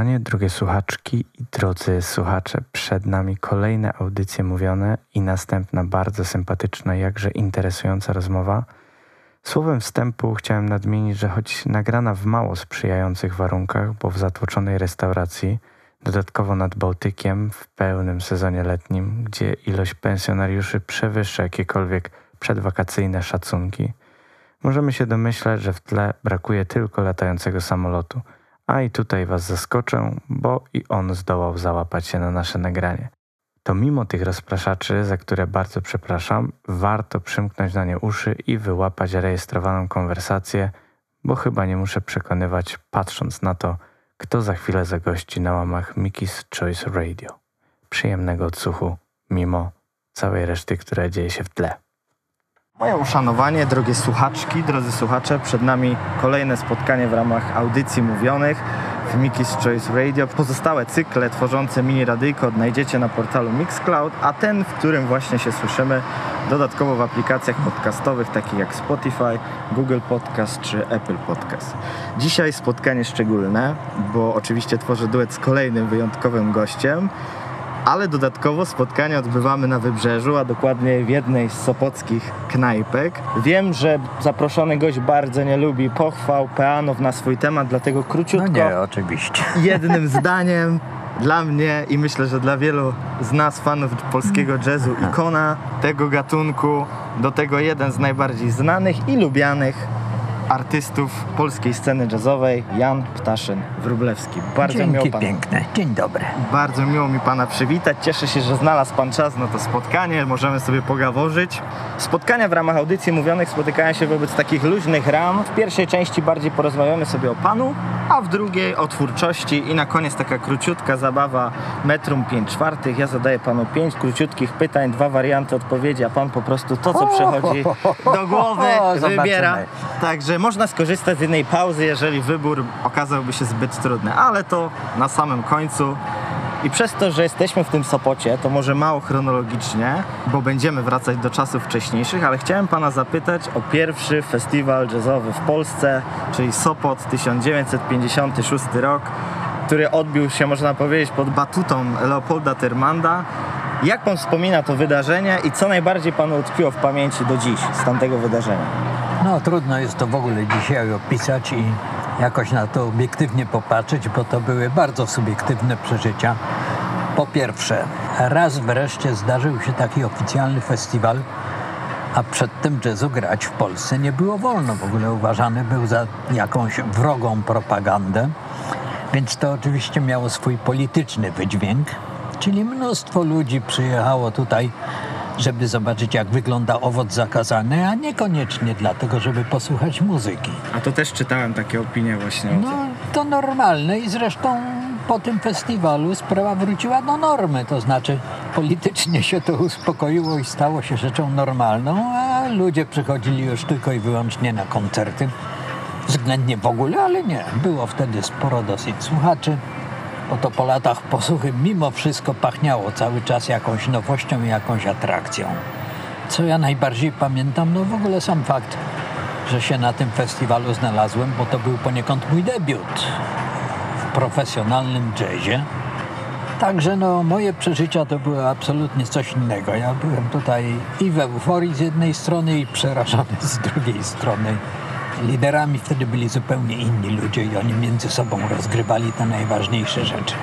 [0.00, 6.94] Uszanowanie, drogie słuchaczki i drodzy słuchacze, przed nami kolejne audycje mówione i następna bardzo sympatyczna,
[6.94, 8.64] jakże interesująca rozmowa.
[9.42, 15.58] Słowem wstępu chciałem nadmienić, że choć nagrana w mało sprzyjających warunkach, bo w zatłoczonej restauracji,
[16.02, 23.92] dodatkowo nad Bałtykiem w pełnym sezonie letnim, gdzie ilość pensjonariuszy przewyższa jakiekolwiek przedwakacyjne szacunki,
[24.62, 28.20] możemy się domyślać, że w tle brakuje tylko latającego samolotu–
[28.70, 33.08] a i tutaj Was zaskoczę, bo i on zdołał załapać się na nasze nagranie.
[33.62, 39.12] To mimo tych rozpraszaczy, za które bardzo przepraszam, warto przymknąć na nie uszy i wyłapać
[39.12, 40.70] rejestrowaną konwersację,
[41.24, 43.76] bo chyba nie muszę przekonywać, patrząc na to,
[44.16, 47.38] kto za chwilę zagości na łamach Mickey's Choice Radio.
[47.88, 48.96] Przyjemnego odsłuchu,
[49.30, 49.70] mimo
[50.12, 51.74] całej reszty, która dzieje się w tle.
[52.80, 58.62] Moje uszanowanie, drogie słuchaczki, drodzy słuchacze, przed nami kolejne spotkanie w ramach audycji mówionych
[59.12, 60.26] w Mickey's Choice Radio.
[60.26, 65.52] Pozostałe cykle tworzące mini radyjko odnajdziecie na portalu Mixcloud, a ten, w którym właśnie się
[65.52, 66.02] słyszymy,
[66.50, 69.38] dodatkowo w aplikacjach podcastowych takich jak Spotify,
[69.72, 71.74] Google Podcast czy Apple Podcast.
[72.18, 73.74] Dzisiaj spotkanie szczególne,
[74.14, 77.08] bo oczywiście tworzę duet z kolejnym wyjątkowym gościem
[77.84, 83.20] ale dodatkowo spotkania odbywamy na Wybrzeżu, a dokładnie w jednej z sopockich knajpek.
[83.44, 88.48] Wiem, że zaproszony gość bardzo nie lubi pochwał, peanów na swój temat, dlatego króciutko...
[88.48, 89.44] No nie, oczywiście.
[89.62, 90.80] Jednym zdaniem
[91.20, 96.86] dla mnie i myślę, że dla wielu z nas fanów polskiego jazzu ikona tego gatunku,
[97.20, 99.86] do tego jeden z najbardziej znanych i lubianych
[100.50, 104.40] artystów polskiej sceny jazzowej, Jan Ptaszyn-Wróblewski.
[104.56, 105.64] Bardzo Dzięki miło pan, piękne.
[105.74, 106.24] Dzień dobry.
[106.52, 107.96] Bardzo miło mi pana przywitać.
[108.02, 110.26] Cieszę się, że znalazł pan czas na to spotkanie.
[110.26, 111.62] Możemy sobie pogaworzyć.
[111.98, 115.44] Spotkania w ramach audycji mówionych spotykają się wobec takich luźnych ram.
[115.44, 117.74] W pierwszej części bardziej porozmawiamy sobie o panu,
[118.08, 121.50] a w drugiej o twórczości i na koniec taka króciutka zabawa
[121.84, 122.98] metrum 5 czwartych.
[122.98, 127.06] Ja zadaję panu pięć króciutkich pytań, dwa warianty odpowiedzi, a pan po prostu to, co
[127.06, 127.64] przychodzi
[128.04, 128.66] do głowy,
[129.08, 129.58] wybiera.
[130.00, 135.08] Także można skorzystać z jednej pauzy, jeżeli wybór okazałby się zbyt trudny, ale to na
[135.08, 135.96] samym końcu.
[136.64, 141.16] I przez to, że jesteśmy w tym Sopocie, to może mało chronologicznie, bo będziemy wracać
[141.16, 146.02] do czasów wcześniejszych, ale chciałem Pana zapytać o pierwszy festiwal jazzowy w Polsce,
[146.36, 149.02] czyli Sopot 1956 rok,
[149.66, 153.24] który odbił się, można powiedzieć, pod batutą Leopolda Tyrmanda.
[153.82, 157.84] Jak Pan wspomina to wydarzenie i co najbardziej Panu utkwiło w pamięci do dziś z
[157.84, 158.89] tamtego wydarzenia?
[159.24, 161.64] No trudno jest to w ogóle dzisiaj opisać i
[162.20, 166.36] jakoś na to obiektywnie popatrzeć, bo to były bardzo subiektywne przeżycia.
[167.16, 167.84] Po pierwsze,
[168.18, 171.18] raz wreszcie zdarzył się taki oficjalny festiwal,
[172.14, 174.74] a przedtem jazzu grać w Polsce nie było wolno.
[174.74, 178.28] W ogóle uważany był za jakąś wrogą propagandę,
[179.12, 181.88] więc to oczywiście miało swój polityczny wydźwięk,
[182.38, 184.70] czyli mnóstwo ludzi przyjechało tutaj
[185.38, 190.50] żeby zobaczyć, jak wygląda owoc zakazany, a niekoniecznie dlatego, żeby posłuchać muzyki.
[190.76, 192.50] A to też czytałem takie opinie właśnie.
[192.62, 192.72] No,
[193.12, 194.60] to normalne i zresztą
[195.08, 198.18] po tym festiwalu sprawa wróciła do normy, to znaczy
[198.54, 204.00] politycznie się to uspokoiło i stało się rzeczą normalną, a ludzie przychodzili już tylko i
[204.00, 205.28] wyłącznie na koncerty.
[206.08, 207.44] Względnie w ogóle, ale nie.
[207.62, 209.56] Było wtedy sporo dosyć słuchaczy.
[210.30, 215.46] Oto po latach posłuchy mimo wszystko pachniało cały czas jakąś nowością i jakąś atrakcją.
[216.28, 218.76] Co ja najbardziej pamiętam, no w ogóle sam fakt,
[219.50, 223.06] że się na tym festiwalu znalazłem, bo to był poniekąd mój debiut
[223.96, 225.64] w profesjonalnym jazzie.
[226.60, 229.74] Także no, moje przeżycia to były absolutnie coś innego.
[229.74, 234.56] Ja byłem tutaj i w euforii z jednej strony i przerażony z drugiej strony
[235.22, 240.34] liderami wtedy byli zupełnie inni ludzie i oni między sobą rozgrywali te najważniejsze rzeczy.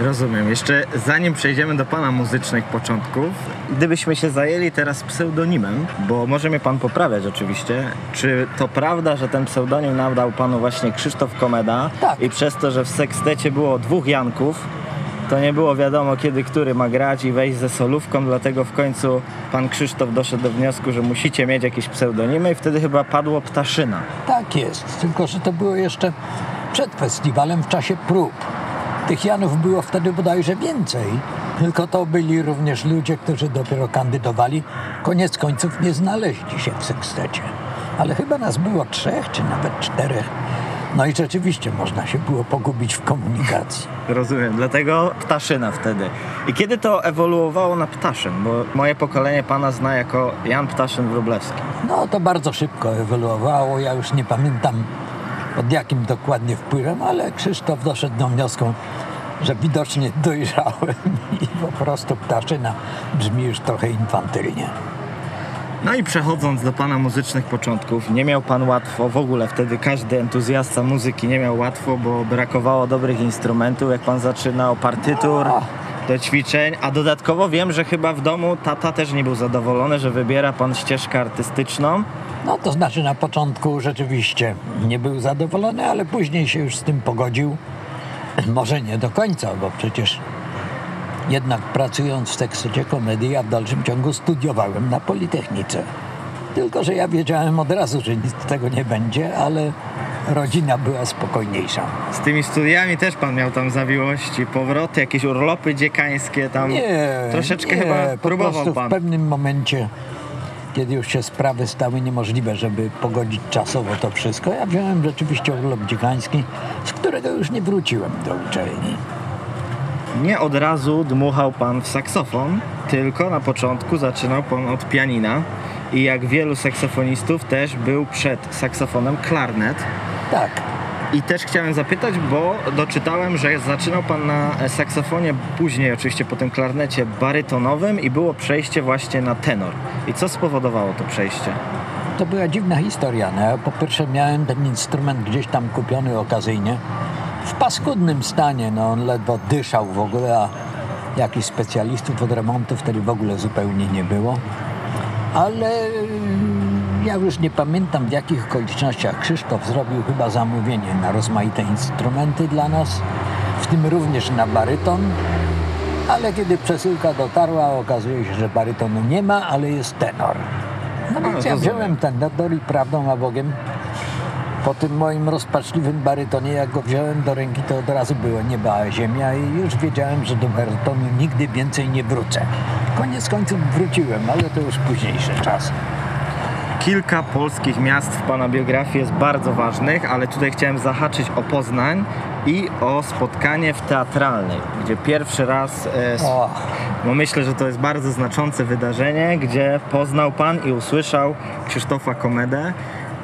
[0.00, 0.48] Rozumiem.
[0.48, 3.30] Jeszcze zanim przejdziemy do Pana muzycznych początków,
[3.70, 9.28] gdybyśmy się zajęli teraz pseudonimem, bo może mnie Pan poprawiać oczywiście, czy to prawda, że
[9.28, 12.20] ten pseudonim nadał Panu właśnie Krzysztof Komeda tak.
[12.20, 14.66] i przez to, że w sekstecie było dwóch Janków,
[15.30, 19.22] to nie było wiadomo kiedy który ma grać i wejść ze solówką, dlatego w końcu
[19.52, 24.00] pan Krzysztof doszedł do wniosku, że musicie mieć jakieś pseudonimy i wtedy chyba padło Ptaszyna.
[24.26, 26.12] Tak jest, tylko że to było jeszcze
[26.72, 28.32] przed festiwalem w czasie prób.
[29.08, 31.06] Tych Janów było wtedy bodajże więcej,
[31.58, 34.62] tylko to byli również ludzie, którzy dopiero kandydowali.
[35.02, 37.42] Koniec końców nie znaleźli się w sekstecie.
[37.98, 40.28] Ale chyba nas było trzech, czy nawet czterech.
[40.96, 43.88] No i rzeczywiście można się było pogubić w komunikacji.
[44.08, 46.10] Rozumiem, dlatego ptaszyna wtedy.
[46.46, 48.32] I kiedy to ewoluowało na ptaszyn?
[48.44, 51.62] Bo moje pokolenie pana zna jako Jan Ptaszyn Wróblewski.
[51.88, 53.78] No to bardzo szybko ewoluowało.
[53.78, 54.84] Ja już nie pamiętam
[55.56, 58.74] pod jakim dokładnie wpływem, ale Krzysztof doszedł do wniosku,
[59.42, 60.94] że widocznie dojrzałem
[61.40, 62.74] i po prostu ptaszyna
[63.14, 64.68] brzmi już trochę infantylnie.
[65.84, 70.20] No i przechodząc do Pana muzycznych początków, nie miał Pan łatwo, w ogóle wtedy każdy
[70.20, 75.46] entuzjasta muzyki nie miał łatwo, bo brakowało dobrych instrumentów, jak Pan zaczynał, partytur
[76.08, 80.10] do ćwiczeń, a dodatkowo wiem, że chyba w domu tata też nie był zadowolony, że
[80.10, 82.02] wybiera Pan ścieżkę artystyczną.
[82.46, 84.54] No to znaczy na początku rzeczywiście
[84.86, 87.56] nie był zadowolony, ale później się już z tym pogodził.
[88.46, 90.20] Może nie do końca, bo przecież
[91.28, 95.82] jednak pracując w tekstycie komedii, ja w dalszym ciągu studiowałem na Politechnice.
[96.54, 99.72] Tylko, że ja wiedziałem od razu, że nic z tego nie będzie, ale
[100.34, 101.82] rodzina była spokojniejsza.
[102.12, 106.70] Z tymi studiami też Pan miał tam zawiłości, powroty, jakieś urlopy dziekańskie tam.
[106.70, 108.86] Nie, Troszeczkę nie, chyba po próbował prostu Pan.
[108.88, 109.88] w pewnym momencie,
[110.74, 115.86] kiedy już się sprawy stały niemożliwe, żeby pogodzić czasowo to wszystko, ja wziąłem rzeczywiście urlop
[115.86, 116.44] dziekański,
[116.84, 118.96] z którego już nie wróciłem do uczelni.
[120.20, 125.42] Nie od razu dmuchał Pan w saksofon, tylko na początku zaczynał Pan od pianina
[125.92, 129.76] i jak wielu saksofonistów też był przed saksofonem klarnet.
[130.30, 130.50] Tak,
[131.12, 136.50] I też chciałem zapytać, bo doczytałem, że zaczynał Pan na saksofonie, później oczywiście po tym
[136.50, 139.72] klarnecie barytonowym i było przejście właśnie na tenor.
[140.06, 141.52] I co spowodowało to przejście?
[142.22, 143.32] to była dziwna historia.
[143.36, 146.76] No, ja po pierwsze miałem ten instrument gdzieś tam kupiony okazyjnie,
[147.44, 150.48] w paskudnym stanie, no on ledwo dyszał w ogóle, a
[151.16, 154.38] jakichś specjalistów od remontu wtedy w ogóle zupełnie nie było.
[155.34, 161.62] Ale mm, ja już nie pamiętam w jakich okolicznościach Krzysztof zrobił chyba zamówienie na rozmaite
[161.62, 163.00] instrumenty dla nas,
[163.60, 165.00] w tym również na baryton.
[166.08, 170.36] Ale kiedy przesyłka dotarła, okazuje się, że barytonu nie ma, ale jest tenor.
[171.14, 173.52] No więc ja wziąłem ten tenor i prawdą a Bogiem
[174.64, 178.74] po tym moim rozpaczliwym barytonie, jak go wziąłem do ręki, to od razu było nieba
[178.74, 182.46] a ziemia i już wiedziałem, że do barytonu nigdy więcej nie wrócę.
[182.98, 185.72] Koniec końców wróciłem, ale to już późniejszy czas.
[186.80, 192.04] Kilka polskich miast w Pana biografii jest bardzo ważnych, ale tutaj chciałem zahaczyć o Poznań
[192.46, 196.16] i o spotkanie w teatralnej, gdzie pierwszy raz, e,
[197.04, 201.34] no myślę, że to jest bardzo znaczące wydarzenie, gdzie poznał Pan i usłyszał
[201.68, 202.72] Krzysztofa Komedę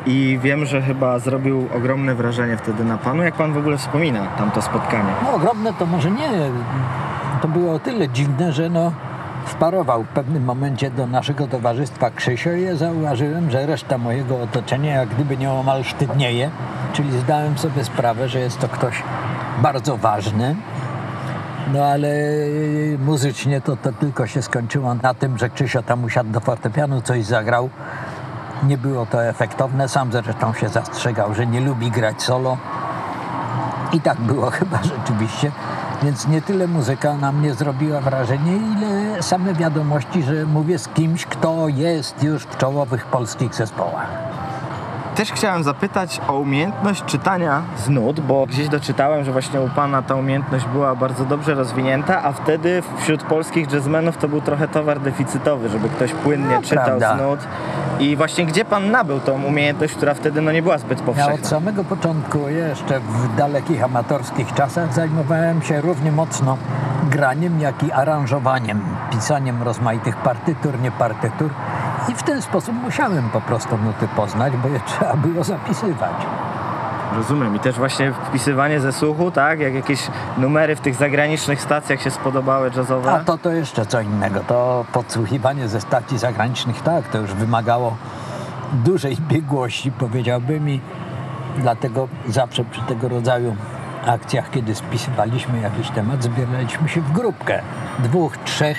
[0.06, 3.22] i wiem, że chyba zrobił ogromne wrażenie wtedy na Panu.
[3.22, 5.12] Jak Pan w ogóle wspomina tamto spotkanie?
[5.24, 6.28] no ogromne to może nie.
[7.42, 8.92] To było o tyle dziwne, że no
[9.46, 14.94] wparował w pewnym momencie do naszego towarzystwa Krzysio i ja zauważyłem, że reszta mojego otoczenia
[14.94, 16.50] jak gdyby nieomal sztywnieje.
[16.92, 19.02] Czyli zdałem sobie sprawę, że jest to ktoś
[19.62, 20.56] bardzo ważny.
[21.72, 22.08] No ale
[22.98, 27.24] muzycznie to, to tylko się skończyło na tym, że Krzysio tam usiadł do fortepianu, coś
[27.24, 27.70] zagrał.
[28.62, 29.88] Nie było to efektowne.
[29.88, 32.56] Sam zresztą się zastrzegał, że nie lubi grać solo.
[33.92, 35.52] I tak było chyba rzeczywiście.
[36.02, 41.26] Więc nie tyle muzyka na mnie zrobiła wrażenie, ile same wiadomości, że mówię z kimś,
[41.26, 44.08] kto jest już w czołowych polskich zespołach.
[45.18, 50.02] Też chciałem zapytać o umiejętność czytania z nut, bo gdzieś doczytałem, że właśnie u Pana
[50.02, 55.00] ta umiejętność była bardzo dobrze rozwinięta, a wtedy wśród polskich jazzmenów to był trochę towar
[55.00, 57.16] deficytowy, żeby ktoś płynnie No, czytał prawda.
[57.16, 57.40] z nut.
[58.00, 61.34] I właśnie gdzie Pan nabył tą umiejętność, która wtedy no nie była zbyt Ja powszechna?
[61.34, 66.56] od samego początku, jeszcze w dalekich amatorskich czasach, zajmowałem się równie mocno
[67.10, 68.80] graniem, jak i aranżowaniem,
[69.12, 71.50] pisaniem rozmaitych partytur, nie partytur.
[72.08, 76.12] I w ten sposób musiałem po prostu nuty poznać, bo je trzeba było zapisywać.
[77.16, 77.56] Rozumiem.
[77.56, 79.60] I też właśnie wpisywanie ze słuchu, tak?
[79.60, 83.12] Jak jakieś numery w tych zagranicznych stacjach się spodobały jazzowe.
[83.12, 84.40] A to to jeszcze co innego.
[84.40, 87.96] To podsłuchiwanie ze stacji zagranicznych, tak, to już wymagało
[88.72, 90.80] dużej biegłości, powiedziałbym i
[91.58, 93.56] dlatego zawsze przy tego rodzaju
[94.06, 97.62] akcjach, kiedy spisywaliśmy jakiś temat, zbieraliśmy się w grupkę
[97.98, 98.78] dwóch, trzech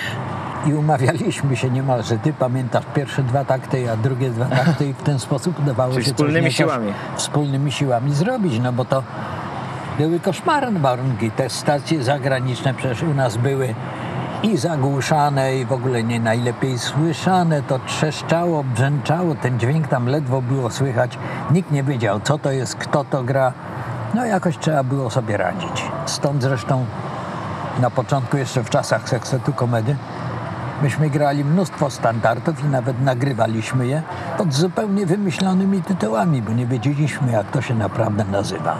[0.65, 5.03] i umawialiśmy się niemalże, ty pamiętasz pierwsze dwa takty, a drugie dwa takty i w
[5.03, 6.93] ten sposób udawało Czyli się wspólnymi siłami.
[7.15, 9.03] wspólnymi siłami zrobić, no bo to
[9.97, 11.31] były koszmarne warunki.
[11.31, 13.75] Te stacje zagraniczne przecież u nas były
[14.43, 17.61] i zagłuszane i w ogóle nie najlepiej słyszane.
[17.61, 21.17] To trzeszczało, brzęczało, ten dźwięk tam ledwo było słychać.
[21.51, 23.53] Nikt nie wiedział, co to jest, kto to gra.
[24.13, 25.85] No jakoś trzeba było sobie radzić.
[26.05, 26.85] Stąd zresztą
[27.81, 29.95] na początku, jeszcze w czasach seksetu komedy,
[30.83, 34.01] myśmy grali mnóstwo standardów i nawet nagrywaliśmy je
[34.37, 38.75] pod zupełnie wymyślonymi tytułami, bo nie wiedzieliśmy, jak to się naprawdę nazywa.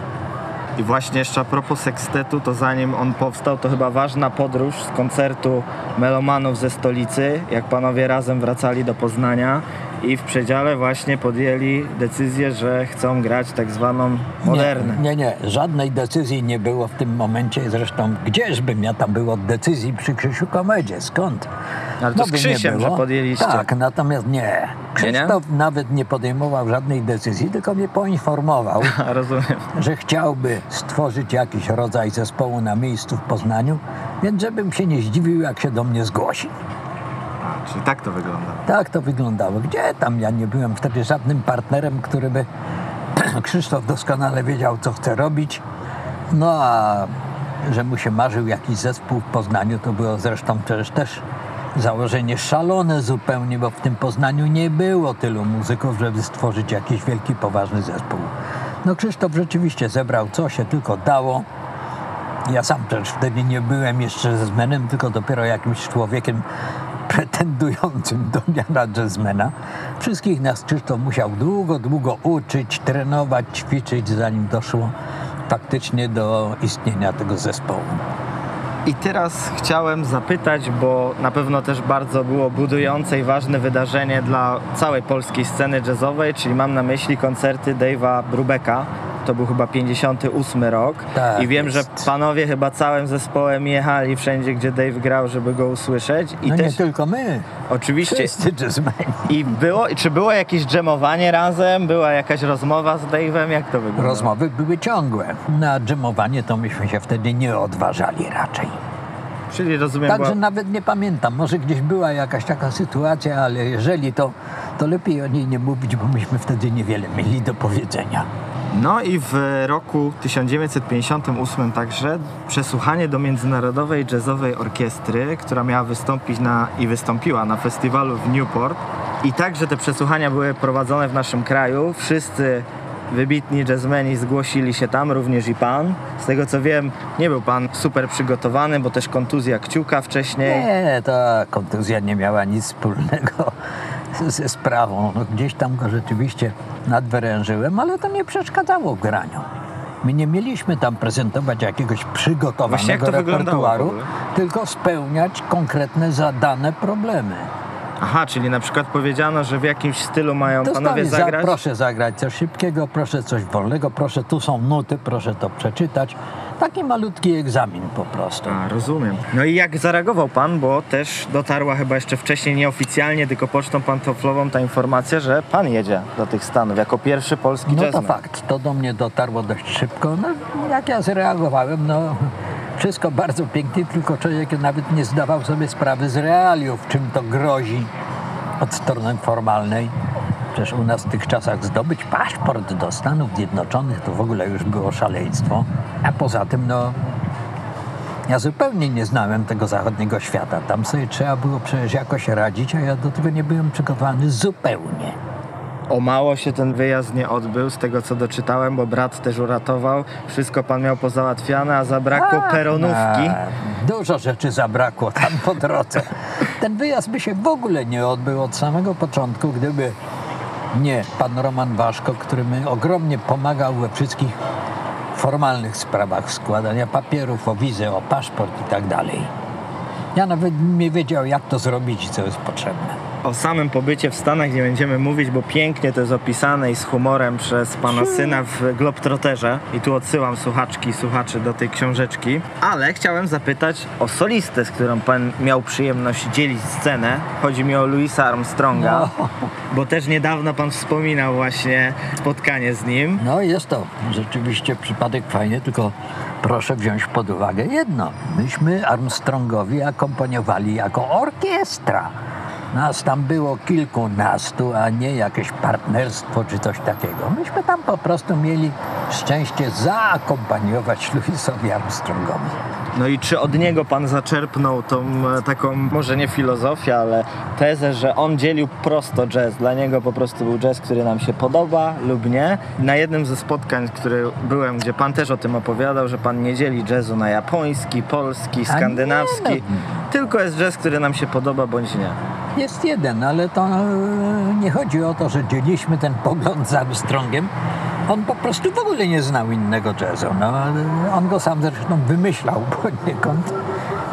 [0.78, 4.90] I właśnie jeszcze a propos sekstetu, to zanim on powstał, to chyba ważna podróż z
[4.90, 5.64] koncertu
[5.98, 9.62] melomanów ze stolicy, jak panowie razem wracali do Poznania
[10.04, 14.96] i w przedziale właśnie podjęli decyzję, że chcą grać tak zwaną modernę.
[15.02, 17.70] Nie, nie, nie, żadnej decyzji nie było w tym momencie.
[17.70, 21.02] Zresztą gdzieżbym ja tam był od decyzji przy Krzysiu Komedzie?
[21.02, 21.48] Skąd?
[22.02, 23.46] Ale to z by nie Krzysiem, że podjęliście.
[23.46, 24.68] Tak, natomiast nie.
[25.04, 25.20] Nie, nie?
[25.20, 28.82] Krzysztof nawet nie podejmował żadnej decyzji, tylko mnie poinformował,
[29.80, 33.78] że chciałby stworzyć jakiś rodzaj zespołu na miejscu w Poznaniu,
[34.24, 36.50] więc żebym się nie zdziwił, jak się do mnie zgłosi.
[37.68, 38.52] Czyli tak to wygląda.
[38.68, 39.60] Tak to wyglądało.
[39.60, 42.46] Gdzie tam ja nie byłem wtedy żadnym partnerem, który by
[43.44, 45.62] Krzysztof doskonale wiedział, co chce robić.
[46.32, 47.08] No a
[47.72, 51.22] że mu się marzył jakiś zespół w Poznaniu, to było zresztą przecież też
[51.78, 57.36] założenie szalone zupełnie, bo w tym Poznaniu nie było tylu muzyków, żeby stworzyć jakiś wielki,
[57.36, 58.20] poważny zespół.
[58.86, 61.44] No Krzysztof rzeczywiście zebrał co się tylko dało.
[62.52, 66.42] Ja sam przecież wtedy nie byłem jeszcze jazzmenem, tylko dopiero jakimś człowiekiem
[67.10, 69.52] pretendującym do miana jazzmena.
[70.00, 74.90] Wszystkich nas Krzysztof musiał długo, długo uczyć, trenować, ćwiczyć, zanim doszło
[75.50, 77.82] faktycznie do istnienia tego zespołu.
[78.86, 84.60] I teraz chciałem zapytać, bo na pewno też bardzo było budujące i ważne wydarzenie dla
[84.76, 88.86] całej polskiej sceny jazzowej, czyli mam na myśli koncerty Dave'a Brubeka.
[89.30, 90.96] To był chyba 58 rok.
[91.16, 92.06] Tak I wiem, że jest.
[92.06, 96.36] panowie chyba całym zespołem jechali wszędzie, gdzie Dave grał, żeby go usłyszeć.
[96.42, 98.16] I No też nie tylko my, oczywiście.
[98.16, 98.52] wszyscy.
[99.30, 101.88] I było, czy było jakieś dżemowanie razem?
[101.88, 103.50] Była jakaś rozmowa z Dave'em?
[103.50, 104.08] Jak to wyglądało?
[104.10, 105.26] Rozmowy były ciągłe.
[105.60, 108.68] Na dżemowanie to myśmy się wtedy nie odważali raczej.
[109.54, 110.36] Czyli rozumiem, Także była...
[110.36, 111.36] nawet nie pamiętam.
[111.36, 114.32] Może gdzieś była jakaś taka sytuacja, ale jeżeli to,
[114.78, 118.26] to lepiej o niej nie mówić, bo myśmy wtedy niewiele mieli do powiedzenia.
[118.74, 119.34] No i w
[119.68, 127.58] roku 1958 także przesłuchanie do Międzynarodowej Jazzowej Orkiestry, która miała wystąpić na, i wystąpiła na
[127.58, 128.78] festiwalu w Newport.
[129.24, 131.94] I także te przesłuchania były prowadzone w naszym kraju.
[131.98, 132.64] Wszyscy
[133.12, 135.94] wybitni jazzmeni zgłosili się tam, również i pan.
[136.20, 140.66] Z tego co wiem, nie był pan super przygotowany, bo też kontuzja kciuka wcześniej.
[140.66, 143.52] Nie, ta kontuzja nie miała nic wspólnego
[144.28, 145.12] ze sprawą.
[145.16, 146.52] No, gdzieś tam go rzeczywiście
[146.88, 149.40] nadwyrężyłem, ale to nie przeszkadzało w graniu.
[150.04, 153.94] My nie mieliśmy tam prezentować jakiegoś Właśnie jak przygotowanego w repertuaru,
[154.36, 157.36] tylko spełniać konkretne zadane problemy.
[158.02, 161.46] Aha, czyli na przykład powiedziano, że w jakimś stylu mają panowie Dostali za, zagrać.
[161.46, 166.16] proszę zagrać coś szybkiego, proszę coś wolnego, proszę tu są nuty, proszę to przeczytać.
[166.60, 168.50] Taki malutki egzamin po prostu.
[168.50, 169.16] A, rozumiem.
[169.34, 174.50] No i jak zareagował pan, bo też dotarła chyba jeszcze wcześniej nieoficjalnie, tylko pocztą pantoflową
[174.50, 178.06] ta informacja, że pan jedzie do tych Stanów jako pierwszy polski No to jazzman.
[178.06, 180.18] fakt, to do mnie dotarło dość szybko.
[180.22, 180.28] No,
[180.70, 182.16] jak ja zareagowałem, no
[182.80, 187.86] wszystko bardzo pięknie, tylko człowiek nawet nie zdawał sobie sprawy z realiów, czym to grozi
[188.60, 189.90] od strony formalnej.
[190.54, 194.64] Przecież u nas w tych czasach zdobyć paszport do Stanów Zjednoczonych to w ogóle już
[194.64, 195.66] było szaleństwo.
[196.04, 196.94] A poza tym, no,
[198.30, 200.62] ja zupełnie nie znałem tego zachodniego świata.
[200.68, 205.29] Tam sobie trzeba było przecież jakoś radzić, a ja do tego nie byłem przygotowany zupełnie.
[205.90, 210.04] O mało się ten wyjazd nie odbył, z tego co doczytałem, bo brat też uratował.
[210.28, 213.28] Wszystko pan miał pozałatwiane, a zabrakło A, peronówki.
[213.30, 213.48] a,
[213.88, 216.02] Dużo rzeczy zabrakło tam po drodze.
[216.62, 219.92] Ten wyjazd by się w ogóle nie odbył od samego początku, gdyby
[220.82, 224.32] nie pan Roman Waszko, który mi ogromnie pomagał we wszystkich
[225.16, 229.22] formalnych sprawach składania papierów o wizę, o paszport i tak dalej.
[230.16, 233.09] Ja nawet nie wiedział, jak to zrobić i co jest potrzebne.
[233.24, 236.84] O samym pobycie w Stanach nie będziemy mówić, bo pięknie to jest opisane i z
[236.86, 239.60] humorem przez pana syna w Globetrotterze.
[239.74, 242.42] I tu odsyłam słuchaczki i słuchaczy do tej książeczki.
[242.62, 247.20] Ale chciałem zapytać o solistę, z którą pan miał przyjemność dzielić scenę.
[247.42, 249.30] Chodzi mi o Louisa Armstronga, No.
[249.76, 253.20] bo też niedawno pan wspominał właśnie spotkanie z nim.
[253.26, 255.92] No jest to rzeczywiście przypadek fajny, tylko
[256.42, 258.12] proszę wziąć pod uwagę jedno.
[258.38, 262.10] Myśmy Armstrongowi akompaniowali jako orkiestra.
[262.76, 267.30] Nas tam było kilkunastu, a nie jakieś partnerstwo czy coś takiego.
[267.40, 268.72] Myśmy tam po prostu mieli
[269.12, 272.50] szczęście zaakompaniować Louisowi Armstrongowi.
[272.98, 275.04] No i czy od niego pan zaczerpnął tą
[275.38, 277.24] e, taką, może nie filozofię, ale
[277.58, 279.56] tezę, że on dzielił prosto jazz.
[279.56, 282.58] Dla niego po prostu był jazz, który nam się podoba lub nie.
[282.80, 286.56] Na jednym ze spotkań, które byłem, gdzie pan też o tym opowiadał, że pan nie
[286.56, 289.64] dzieli jazzu na japoński, polski, A nie, skandynawski.
[289.70, 289.76] no.
[290.12, 292.10] Tylko jest jazz, który nam się podoba bądź nie.
[292.60, 297.48] Jest jeden, ale to e, nie chodzi o to, że dzieliliśmy ten pogląd z Armstrongiem,
[298.10, 300.28] On po prostu w ogóle nie znał innego jazzu.
[300.40, 300.54] No,
[301.14, 303.54] on go sam zresztą wymyślał poniekąd.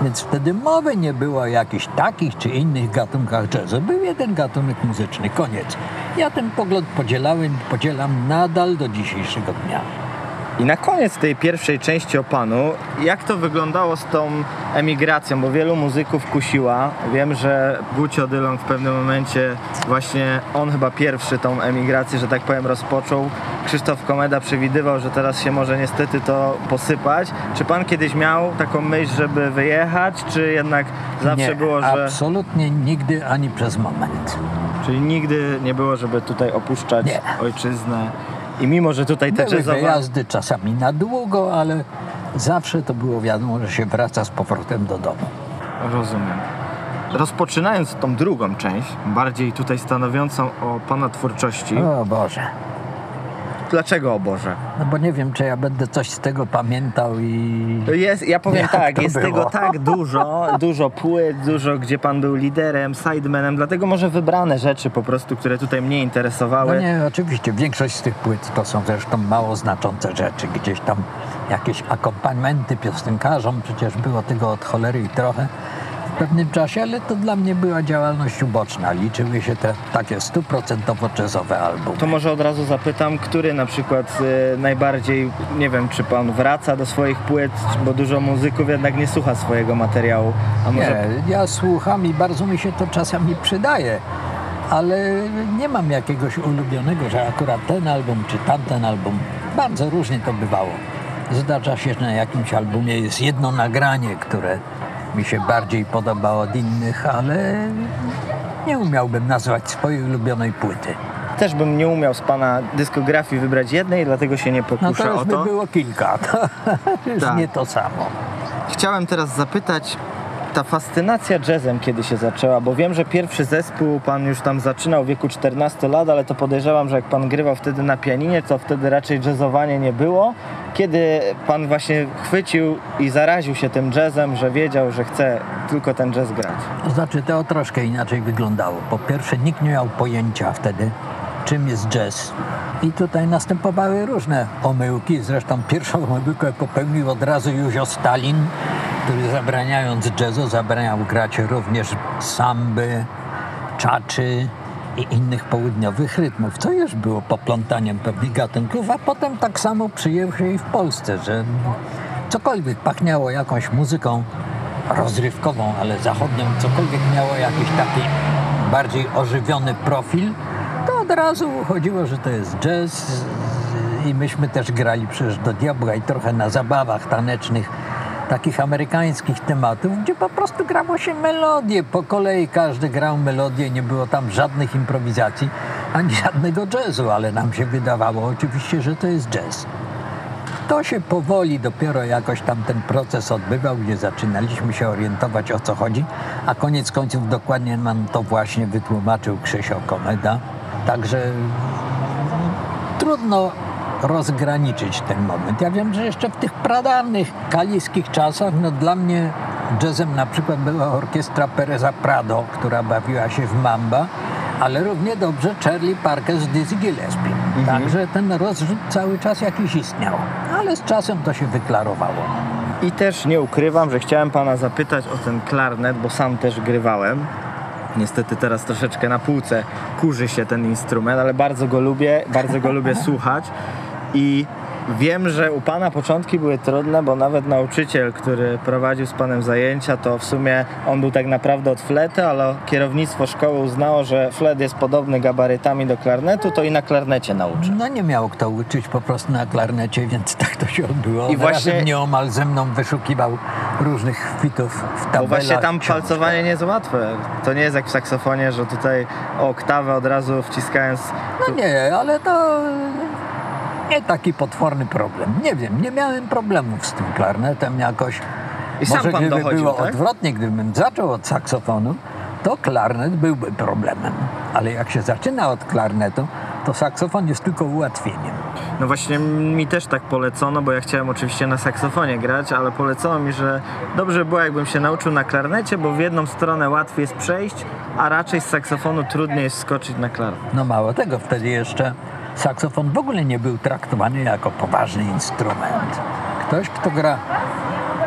[0.03, 3.81] Więc wtedy mowy nie było o jakichś takich czy innych gatunkach jazzu.
[3.81, 5.77] Był jeden gatunek muzyczny, koniec.
[6.17, 10.06] Ja ten pogląd podzielałem, podzielam nadal do dzisiejszego dnia.
[10.59, 12.73] I na koniec tej pierwszej części o panu,
[13.03, 14.31] jak to wyglądało z tą
[14.75, 16.91] emigracją, bo wielu muzyków kusiła.
[17.13, 19.57] Wiem, że Gucio Dylon w pewnym momencie
[19.89, 23.31] właśnie on chyba pierwszy tą emigrację, że tak powiem, rozpoczął.
[23.67, 27.29] Krzysztof Komeda przewidywał, że teraz się może niestety to posypać.
[27.55, 30.87] Czy pan kiedyś miał taką myśl, żeby wyjechać, czy jednak
[31.23, 32.05] zawsze nie, było, że...
[32.05, 34.39] absolutnie nigdy ani przez moment.
[34.87, 37.21] Czyli nigdy nie było, żeby tutaj opuszczać Nie.
[37.41, 38.11] ojczyznę.
[38.61, 41.85] I mimo, że tutaj te Były wyjazdy czasami na długo, ale
[42.37, 45.27] zawsze to było wiadomo, że się wraca z powrotem do domu.
[45.93, 46.39] Rozumiem.
[47.13, 52.41] Rozpoczynając tą drugą część, bardziej tutaj stanowiącą o Pana twórczości, O Boże.
[53.71, 54.57] Dlaczego o Boże?
[54.79, 57.83] No bo nie wiem, czy ja będę coś z tego pamiętał i...
[57.93, 59.27] Jest, ja powiem tak, jest było?
[59.27, 64.91] tego tak dużo, dużo płyt, dużo gdzie Pan był liderem, sidemanem, dlatego może wybrane rzeczy
[64.91, 66.75] po prostu, które tutaj mnie interesowały.
[66.75, 70.47] No nie, oczywiście, większość z tych płyt to są zresztą mało znaczące rzeczy.
[70.55, 70.97] Gdzieś tam
[71.51, 75.47] jakieś akompaniamenty piosenkarzom, przecież było tego od cholery i trochę
[76.19, 78.93] pewnym czasie, ale to dla mnie była działalność uboczna.
[78.93, 81.99] Liczyły się te takie stuprocentowo jazzowe albumy.
[81.99, 84.19] To może od razu zapytam, który na przykład
[84.55, 87.53] y, najbardziej, nie wiem, czy Pan wraca do swoich płyt,
[87.85, 90.33] bo dużo muzyków jednak nie słucha swojego materiału,
[90.67, 93.99] a może Nie, ja słucham i bardzo mi się to czasami przydaje,
[94.71, 95.13] ale
[95.59, 99.19] nie mam jakiegoś ulubionego, że akurat ten album czy tamten album.
[99.57, 100.71] Bardzo różnie to bywało.
[101.33, 104.59] Zdarza się, że na jakimś albumie jest jedno nagranie, które
[105.17, 107.69] mi się bardziej podoba od innych, ale
[108.67, 110.95] nie umiałbym nazwać swojej ulubionej płyty.
[111.39, 115.11] też bym nie umiał z Pana dyskografii wybrać jednej, dlatego się nie No pokuszę to
[115.11, 115.45] o już by to.
[115.45, 116.19] było kilka.
[117.21, 117.37] To Tak.
[117.37, 118.07] nie to samo.
[118.69, 119.97] Chciałem teraz zapytać,
[120.57, 125.05] ta fascynacja jazzem kiedy się zaczęła, bo wiem, że pierwszy zespół Pan już tam zaczynał
[125.05, 128.59] w wieku 14 lat, ale to podejrzewam, że jak Pan grywał wtedy na pianinie, to
[128.59, 130.35] wtedy raczej jazzowanie nie było.
[130.75, 136.13] Kiedy Pan właśnie chwycił i zaraził się tym jazzem, że wiedział, że chce tylko ten
[136.13, 136.57] jazz grać?
[136.85, 138.77] To znaczy, to troszkę inaczej wyglądało.
[138.91, 140.91] Po pierwsze, nikt nie miał pojęcia wtedy,
[141.45, 142.33] czym jest jazz.
[142.83, 145.21] I tutaj następowały różne omyłki.
[145.23, 148.37] Zresztą pierwszą omyłkę popełnił od razu Józio Stalin,
[149.07, 151.89] który zabraniając jazzu, zabraniał grać również
[152.21, 153.05] samby,
[153.79, 154.49] czaczy
[154.97, 160.33] i innych południowych rytmów, co już było poplątaniem pewnych gatunków, a potem tak samo przyjęło
[160.33, 161.45] się i w Polsce, że
[162.29, 164.25] cokolwiek pachniało jakąś muzyką
[164.91, 168.01] rozrywkową, ale zachodnią, cokolwiek miało jakiś taki
[168.73, 170.33] bardziej ożywiony profil,
[170.87, 173.25] to od razu chodziło, że to jest jazz.
[174.07, 177.71] I myśmy też grali przecież do diabła i trochę na zabawach tanecznych
[178.29, 181.85] takich amerykańskich tematów, gdzie po prostu grało się melodie.
[181.85, 185.49] Po kolei każdy grał melodię, nie było tam żadnych improwizacji,
[185.95, 189.67] ani żadnego jazzu, ale nam się wydawało oczywiście, że to jest jazz.
[190.69, 195.75] To się powoli dopiero jakoś tam ten proces odbywał, gdzie zaczynaliśmy się orientować o co
[195.75, 196.05] chodzi,
[196.47, 200.39] a koniec końców dokładnie nam to właśnie wytłumaczył Krzysio Komeda.
[200.87, 201.33] Także
[202.99, 203.53] trudno
[204.03, 205.61] rozgraniczyć ten moment.
[205.61, 209.31] Ja wiem, że jeszcze w tych pradawnych kaliskich czasach, no dla mnie
[209.83, 214.07] jazzem na przykład była orkiestra Pereza Prado, która bawiła się w Mamba,
[214.61, 217.31] ale równie dobrze Charlie Parker z Dizzy Gillespie.
[217.67, 220.15] Także ten rozrzut cały czas jakiś istniał,
[220.59, 222.23] ale z czasem to się wyklarowało.
[222.83, 227.27] I też nie ukrywam, że chciałem Pana zapytać o ten klarnet, bo sam też grywałem.
[227.97, 229.65] Niestety teraz troszeczkę na półce
[230.01, 233.45] kurzy się ten instrument, ale bardzo go lubię, bardzo go lubię słuchać.
[234.15, 234.47] I
[234.99, 239.97] wiem, że u Pana początki były trudne, bo nawet nauczyciel, który prowadził z Panem zajęcia,
[239.97, 244.61] to w sumie on był tak naprawdę od flety, ale kierownictwo szkoły uznało, że flet
[244.61, 247.73] jest podobny gabarytami do klarnetu, to i na klarnecie nauczy.
[247.79, 251.29] No nie miał kto uczyć po prostu na klarnecie, więc tak to się odbyło.
[251.29, 253.39] I właśnie nieomal ze mną wyszukiwał
[253.81, 255.21] różnych chwitów w tabelach.
[255.21, 257.17] Bo właśnie tam palcowanie nie jest łatwe.
[257.45, 259.07] To nie jest jak w saksofonie, że tutaj
[259.41, 261.01] oktawę od razu wciskając
[261.49, 262.61] No nie, ale to
[263.91, 265.35] nie taki potworny problem.
[265.43, 268.21] Nie wiem, nie miałem problemów z tym klarnetem jakoś.
[268.81, 269.87] I sam Może gdyby dochodził, było tak?
[269.87, 271.95] odwrotnie, gdybym zaczął od saksofonu,
[272.43, 274.13] to klarnet byłby problemem.
[274.55, 276.27] Ale jak się zaczyna od klarnetu,
[276.67, 278.35] to saksofon jest tylko ułatwieniem.
[278.81, 283.19] No właśnie mi też tak polecono, bo ja chciałem oczywiście na saksofonie grać, ale polecono
[283.19, 283.61] mi, że
[283.97, 287.57] dobrze było jakbym się nauczył na klarnecie, bo w jedną stronę łatwiej jest przejść,
[287.99, 290.55] a raczej z saksofonu trudniej jest skoczyć na klarnet.
[290.55, 291.93] No mało tego, wtedy jeszcze
[292.35, 296.01] saksofon w ogóle nie był traktowany jako poważny instrument.
[296.47, 297.19] Ktoś, kto gra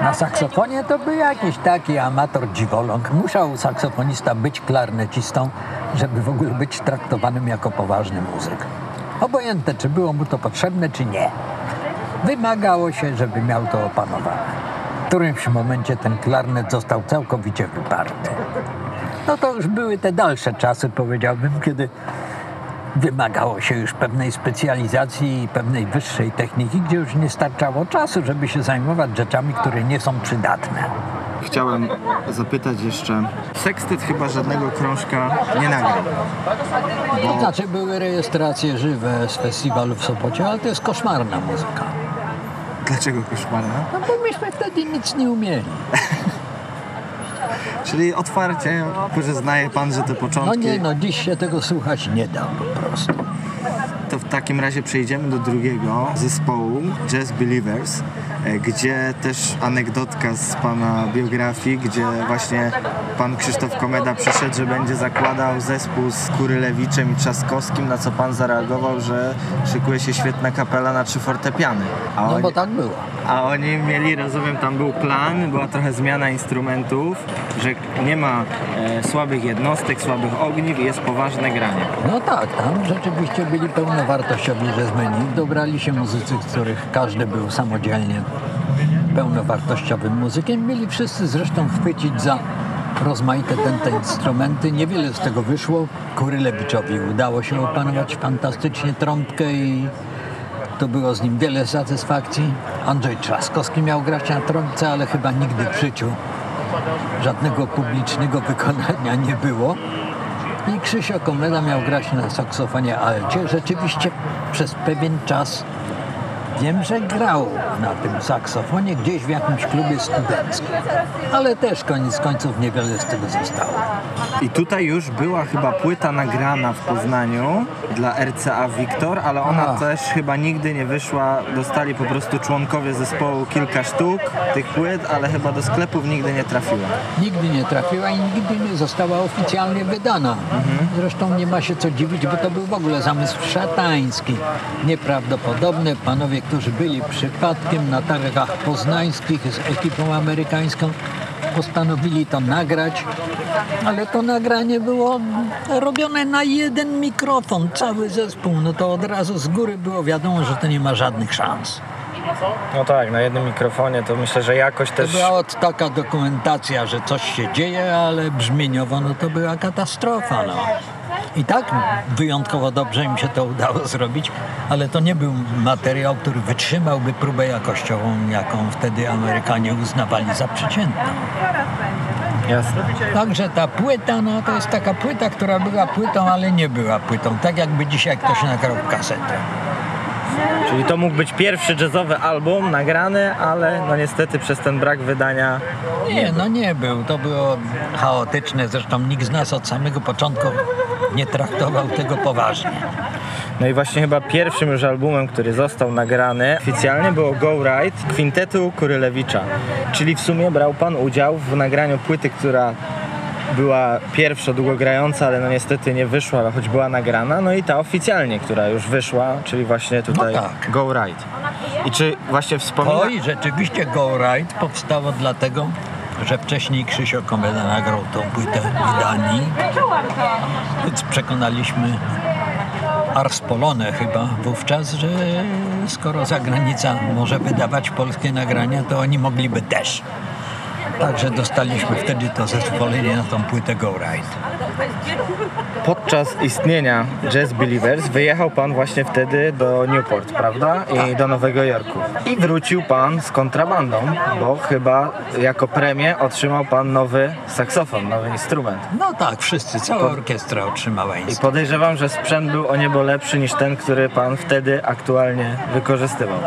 [0.01, 3.11] na saksofonie, to był jakiś taki amator dziwoląg.
[3.13, 5.49] Musiał saksofonista być klarnecistą,
[5.95, 8.65] żeby w ogóle być traktowanym jako poważny muzyk.
[9.21, 11.31] Obojętne, czy było mu to potrzebne, czy nie.
[12.23, 14.69] Wymagało się, żeby miał to opanowane.
[15.03, 18.29] W którymś momencie ten klarnet został całkowicie wyparty.
[19.27, 21.89] No to już były te dalsze czasy, powiedziałbym, kiedy
[22.95, 28.47] wymagało się już pewnej specjalizacji i pewnej wyższej techniki, gdzie już nie starczało czasu, żeby
[28.47, 30.83] się zajmować rzeczami, które nie są przydatne.
[31.41, 31.89] Chciałem
[32.29, 33.23] zapytać jeszcze.
[33.55, 36.03] Sextet chyba żadnego krążka nie nagrał.
[37.23, 41.83] To znaczy były rejestracje żywe z festiwalu w Sopocie, ale to jest koszmarna muzyka.
[42.85, 43.73] Dlaczego koszmarna?
[43.93, 45.65] No bo myśmy wtedy nic nie umieli.
[47.91, 48.83] Czyli otwarcie
[49.21, 50.59] przyznaje pan, że te No początki.
[50.59, 53.13] nie, no dziś się tego słuchać nie da po prostu.
[54.09, 58.03] To w takim razie przejdziemy do drugiego zespołu, Jazz Believers,
[58.45, 62.71] e, gdzie też anegdotka z pana biografii, gdzie właśnie
[63.19, 68.33] pan Krzysztof Komeda przyszedł, że będzie zakładał zespół z Kurylewiczem i Trzaskowskim, na co pan
[68.33, 69.35] zareagował, że
[69.73, 71.85] szykuje się świetna kapela na trzy fortepiany.
[72.15, 72.89] A No oni, bo tak było.
[73.27, 77.17] a oni mieli, rozumiem, tam był plan, była trochę zmiana instrumentów,
[77.61, 77.69] że
[78.05, 78.43] nie ma
[78.77, 81.81] e, słabych jednostek, słabych ogniw i jest poważne granie.
[82.11, 85.25] No tak, tam rzeczywiście byli pełnowartościowi jazzmeni.
[85.35, 88.21] Dobrali się muzycy, których każdy był samodzielnie
[89.15, 90.67] pełnowartościowym muzykiem.
[90.67, 92.39] Mieli wszyscy zresztą chwycić za
[93.01, 94.71] rozmaite te instrumenty.
[94.71, 95.87] Niewiele z tego wyszło.
[96.15, 99.87] Kurylewiczowi udało się opanować fantastycznie trąbkę i
[100.79, 102.53] to było z nim wiele satysfakcji.
[102.85, 106.11] Andrzej Trzaskowski miał grać na trąbce, ale chyba nigdy w życiu
[107.23, 109.75] żadnego publicznego wykonania nie było.
[110.75, 113.47] I Krzysio Komeda miał grać na saksofonie alcie.
[113.47, 114.11] Rzeczywiście
[114.51, 115.63] przez pewien czas
[116.61, 117.47] wiem, że grał
[117.81, 120.67] na tym saksofonie gdzieś w jakimś klubie studenckim.
[121.33, 123.73] Ale też koniec końców niewiele z tego zostało.
[124.41, 129.99] I tutaj już była chyba płyta nagrana w Poznaniu dla RCA Wiktor, ale ona też
[129.99, 131.37] chyba nigdy nie wyszła.
[131.55, 134.21] Dostali po prostu członkowie zespołu kilka sztuk
[134.53, 136.87] tych płyt, ale chyba do sklepów nigdy nie trafiła.
[137.21, 140.35] Nigdy nie trafiła i nigdy nie została oficjalnie wydana.
[140.95, 144.35] Zresztą nie ma się co dziwić, bo to był w ogóle zamysł szatański.
[144.85, 145.95] Nieprawdopodobne.
[145.95, 150.89] Panowie, którzy byli przypadkiem na targach poznańskich z ekipą amerykańską,
[151.55, 153.03] postanowili to nagrać,
[153.85, 155.19] ale to nagranie było
[155.79, 158.53] robione na jeden mikrofon, cały zespół.
[158.61, 161.81] No to od razu z góry było wiadomo, że to nie ma żadnych szans.
[162.75, 167.01] No tak, na jednym mikrofonie to myślę, że jakoś To była od taka dokumentacja, że
[167.05, 170.43] coś się dzieje, ale brzmieniowo no to była katastrofa.
[170.47, 170.53] No.
[171.35, 171.71] I tak
[172.17, 174.31] wyjątkowo dobrze im się to udało zrobić,
[174.69, 181.01] ale to nie był materiał, który wytrzymałby próbę jakościową, jaką wtedy Amerykanie uznawali za przeciętną.
[182.49, 182.83] Jasne.
[183.13, 187.37] Także ta płyta, no to jest taka płyta, która była płytą, ale nie była płytą.
[187.37, 189.33] Tak jakby dzisiaj ktoś nagrał kasetę.
[190.69, 195.59] Czyli to mógł być pierwszy jazzowy album nagrany, ale no niestety przez ten brak wydania
[196.13, 197.03] Nie, no nie był.
[197.03, 197.57] To było
[197.97, 198.67] chaotyczne.
[198.67, 200.47] Zresztą nikt z nas od samego początku
[201.15, 202.71] nie traktował tego poważnie.
[203.59, 208.71] No i właśnie chyba pierwszym już albumem, który został nagrany oficjalnie było Go Right kwintetu
[208.75, 209.41] Kurylewicza.
[209.91, 212.73] Czyli w sumie brał pan udział w nagraniu płyty, która
[213.55, 217.41] była pierwsza długogrająca, ale no niestety nie wyszła, ale choć była nagrana.
[217.41, 220.71] No i ta oficjalnie, która już wyszła, czyli właśnie tutaj No tak.
[220.71, 221.23] Go Right.
[221.85, 222.95] I czy właśnie wspomina...
[223.01, 225.67] Oj, rzeczywiście Go Right powstało dlatego,
[226.25, 229.41] że wcześniej Krzysio Komeda nagrał tą płytę w Danii.
[230.85, 231.97] Więc przekonaliśmy
[233.15, 235.07] Ars Polone chyba wówczas, że
[235.87, 240.01] skoro zagranica może wydawać polskie nagrania, to oni mogliby też.
[240.99, 244.27] Także dostaliśmy wtedy to zezwolenie na tą płytę Go Right.
[245.85, 250.83] Podczas istnienia Jazz Believers wyjechał pan właśnie wtedy do Newport, prawda?
[251.11, 251.99] I do Nowego Jorku.
[252.25, 253.97] I wrócił pan z kontrabandą,
[254.39, 258.81] bo chyba jako premię otrzymał pan nowy saksofon, nowy instrument.
[258.99, 261.41] No tak, wszyscy, cała orkiestra otrzymała I instrument.
[261.41, 266.39] podejrzewam, że sprzęt był o niebo lepszy niż ten, który pan wtedy aktualnie wykorzystywał.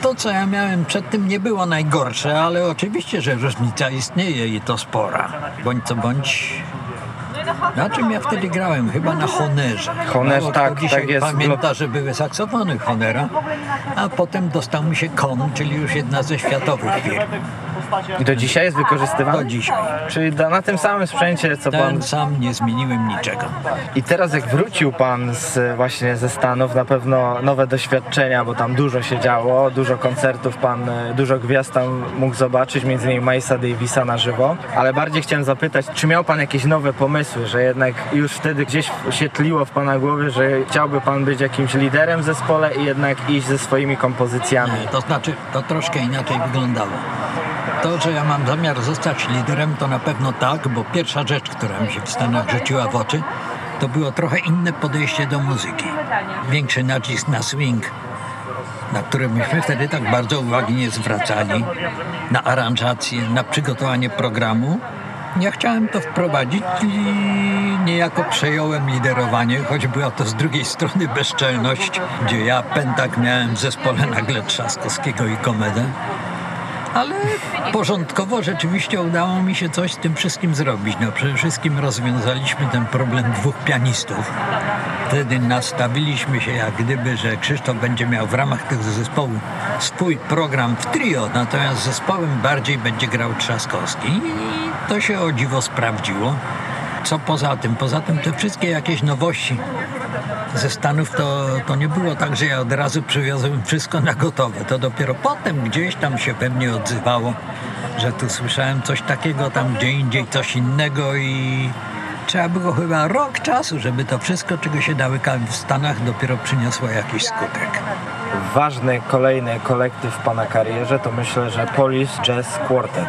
[0.00, 4.78] To, co ja miałem przedtem, nie było najgorsze, ale oczywiście, że różnica istnieje i to
[4.78, 5.28] spora.
[5.64, 6.62] Bądź co bądź.
[7.76, 8.90] Na czym ja wtedy grałem?
[8.90, 9.92] Chyba na Honerze.
[10.12, 11.26] Honer, Mało tak, dzisiaj tak jest.
[11.26, 13.28] Pamięta, że były saksofony Honera,
[13.96, 17.22] a potem dostał mi się Kon, czyli już jedna ze światowych firm.
[18.18, 19.38] I do dzisiaj jest wykorzystywany?
[19.38, 19.76] Do dzisiaj.
[20.08, 21.80] Czyli do, na tym samym sprzęcie, co pan...
[21.80, 23.44] Ten sam nie zmieniłem niczego.
[23.94, 28.74] I teraz jak wrócił pan z, właśnie ze Stanów, na pewno nowe doświadczenia, bo tam
[28.74, 33.58] dużo się działo, dużo koncertów pan, e, dużo gwiazd tam mógł zobaczyć, między innymi Milesa
[33.58, 34.56] Davisa na żywo.
[34.76, 38.90] Ale bardziej chciałem zapytać, czy miał pan jakieś nowe pomysły, że jednak już wtedy gdzieś
[39.10, 43.30] się tliło w pana głowie, że chciałby pan być jakimś liderem w zespole i jednak
[43.30, 44.72] iść ze swoimi kompozycjami?
[44.92, 46.90] To znaczy, to troszkę inaczej wyglądało.
[47.82, 51.80] To, że ja mam zamiar zostać liderem, to na pewno tak, bo pierwsza rzecz, która
[51.80, 53.22] mi się w Stanach rzuciła w oczy,
[53.80, 55.84] to było trochę inne podejście do muzyki.
[56.50, 57.90] Większy nacisk na swing,
[58.92, 61.64] na który myśmy wtedy tak bardzo uwagi nie zwracali,
[62.30, 64.80] na aranżację, na przygotowanie programu.
[65.40, 66.88] Ja chciałem to wprowadzić i
[67.84, 73.58] niejako przejąłem liderowanie, choć była to z drugiej strony bezczelność, gdzie ja pętak miałem w
[73.58, 75.84] zespole nagle Trzaskowskiego i Komedę.
[76.94, 77.14] Ale
[77.72, 80.96] porządkowo rzeczywiście udało mi się coś z tym wszystkim zrobić.
[81.00, 84.32] No przede wszystkim rozwiązaliśmy ten problem dwóch pianistów.
[85.08, 89.40] Wtedy nastawiliśmy się jak gdyby, że Krzysztof będzie miał w ramach tego zespołu
[89.78, 94.22] swój program w trio, natomiast zespołem bardziej będzie grał Trzaskowski i
[94.88, 96.34] to się o dziwo sprawdziło.
[97.04, 97.76] Co poza tym?
[97.76, 99.56] Poza tym te wszystkie jakieś nowości
[100.58, 104.64] ze Stanów to, to nie było tak, że ja od razu przywiozłem wszystko na gotowe.
[104.64, 107.34] To dopiero potem gdzieś tam się we mnie odzywało,
[107.98, 111.70] że tu słyszałem coś takiego, tam gdzie indziej coś innego i
[112.26, 116.88] trzeba było chyba rok czasu, żeby to wszystko, czego się dałykałem w Stanach, dopiero przyniosło
[116.88, 117.82] jakiś skutek.
[118.54, 123.08] Ważny kolejny kolektyw pana karierze to myślę, że Police Jazz Quartet.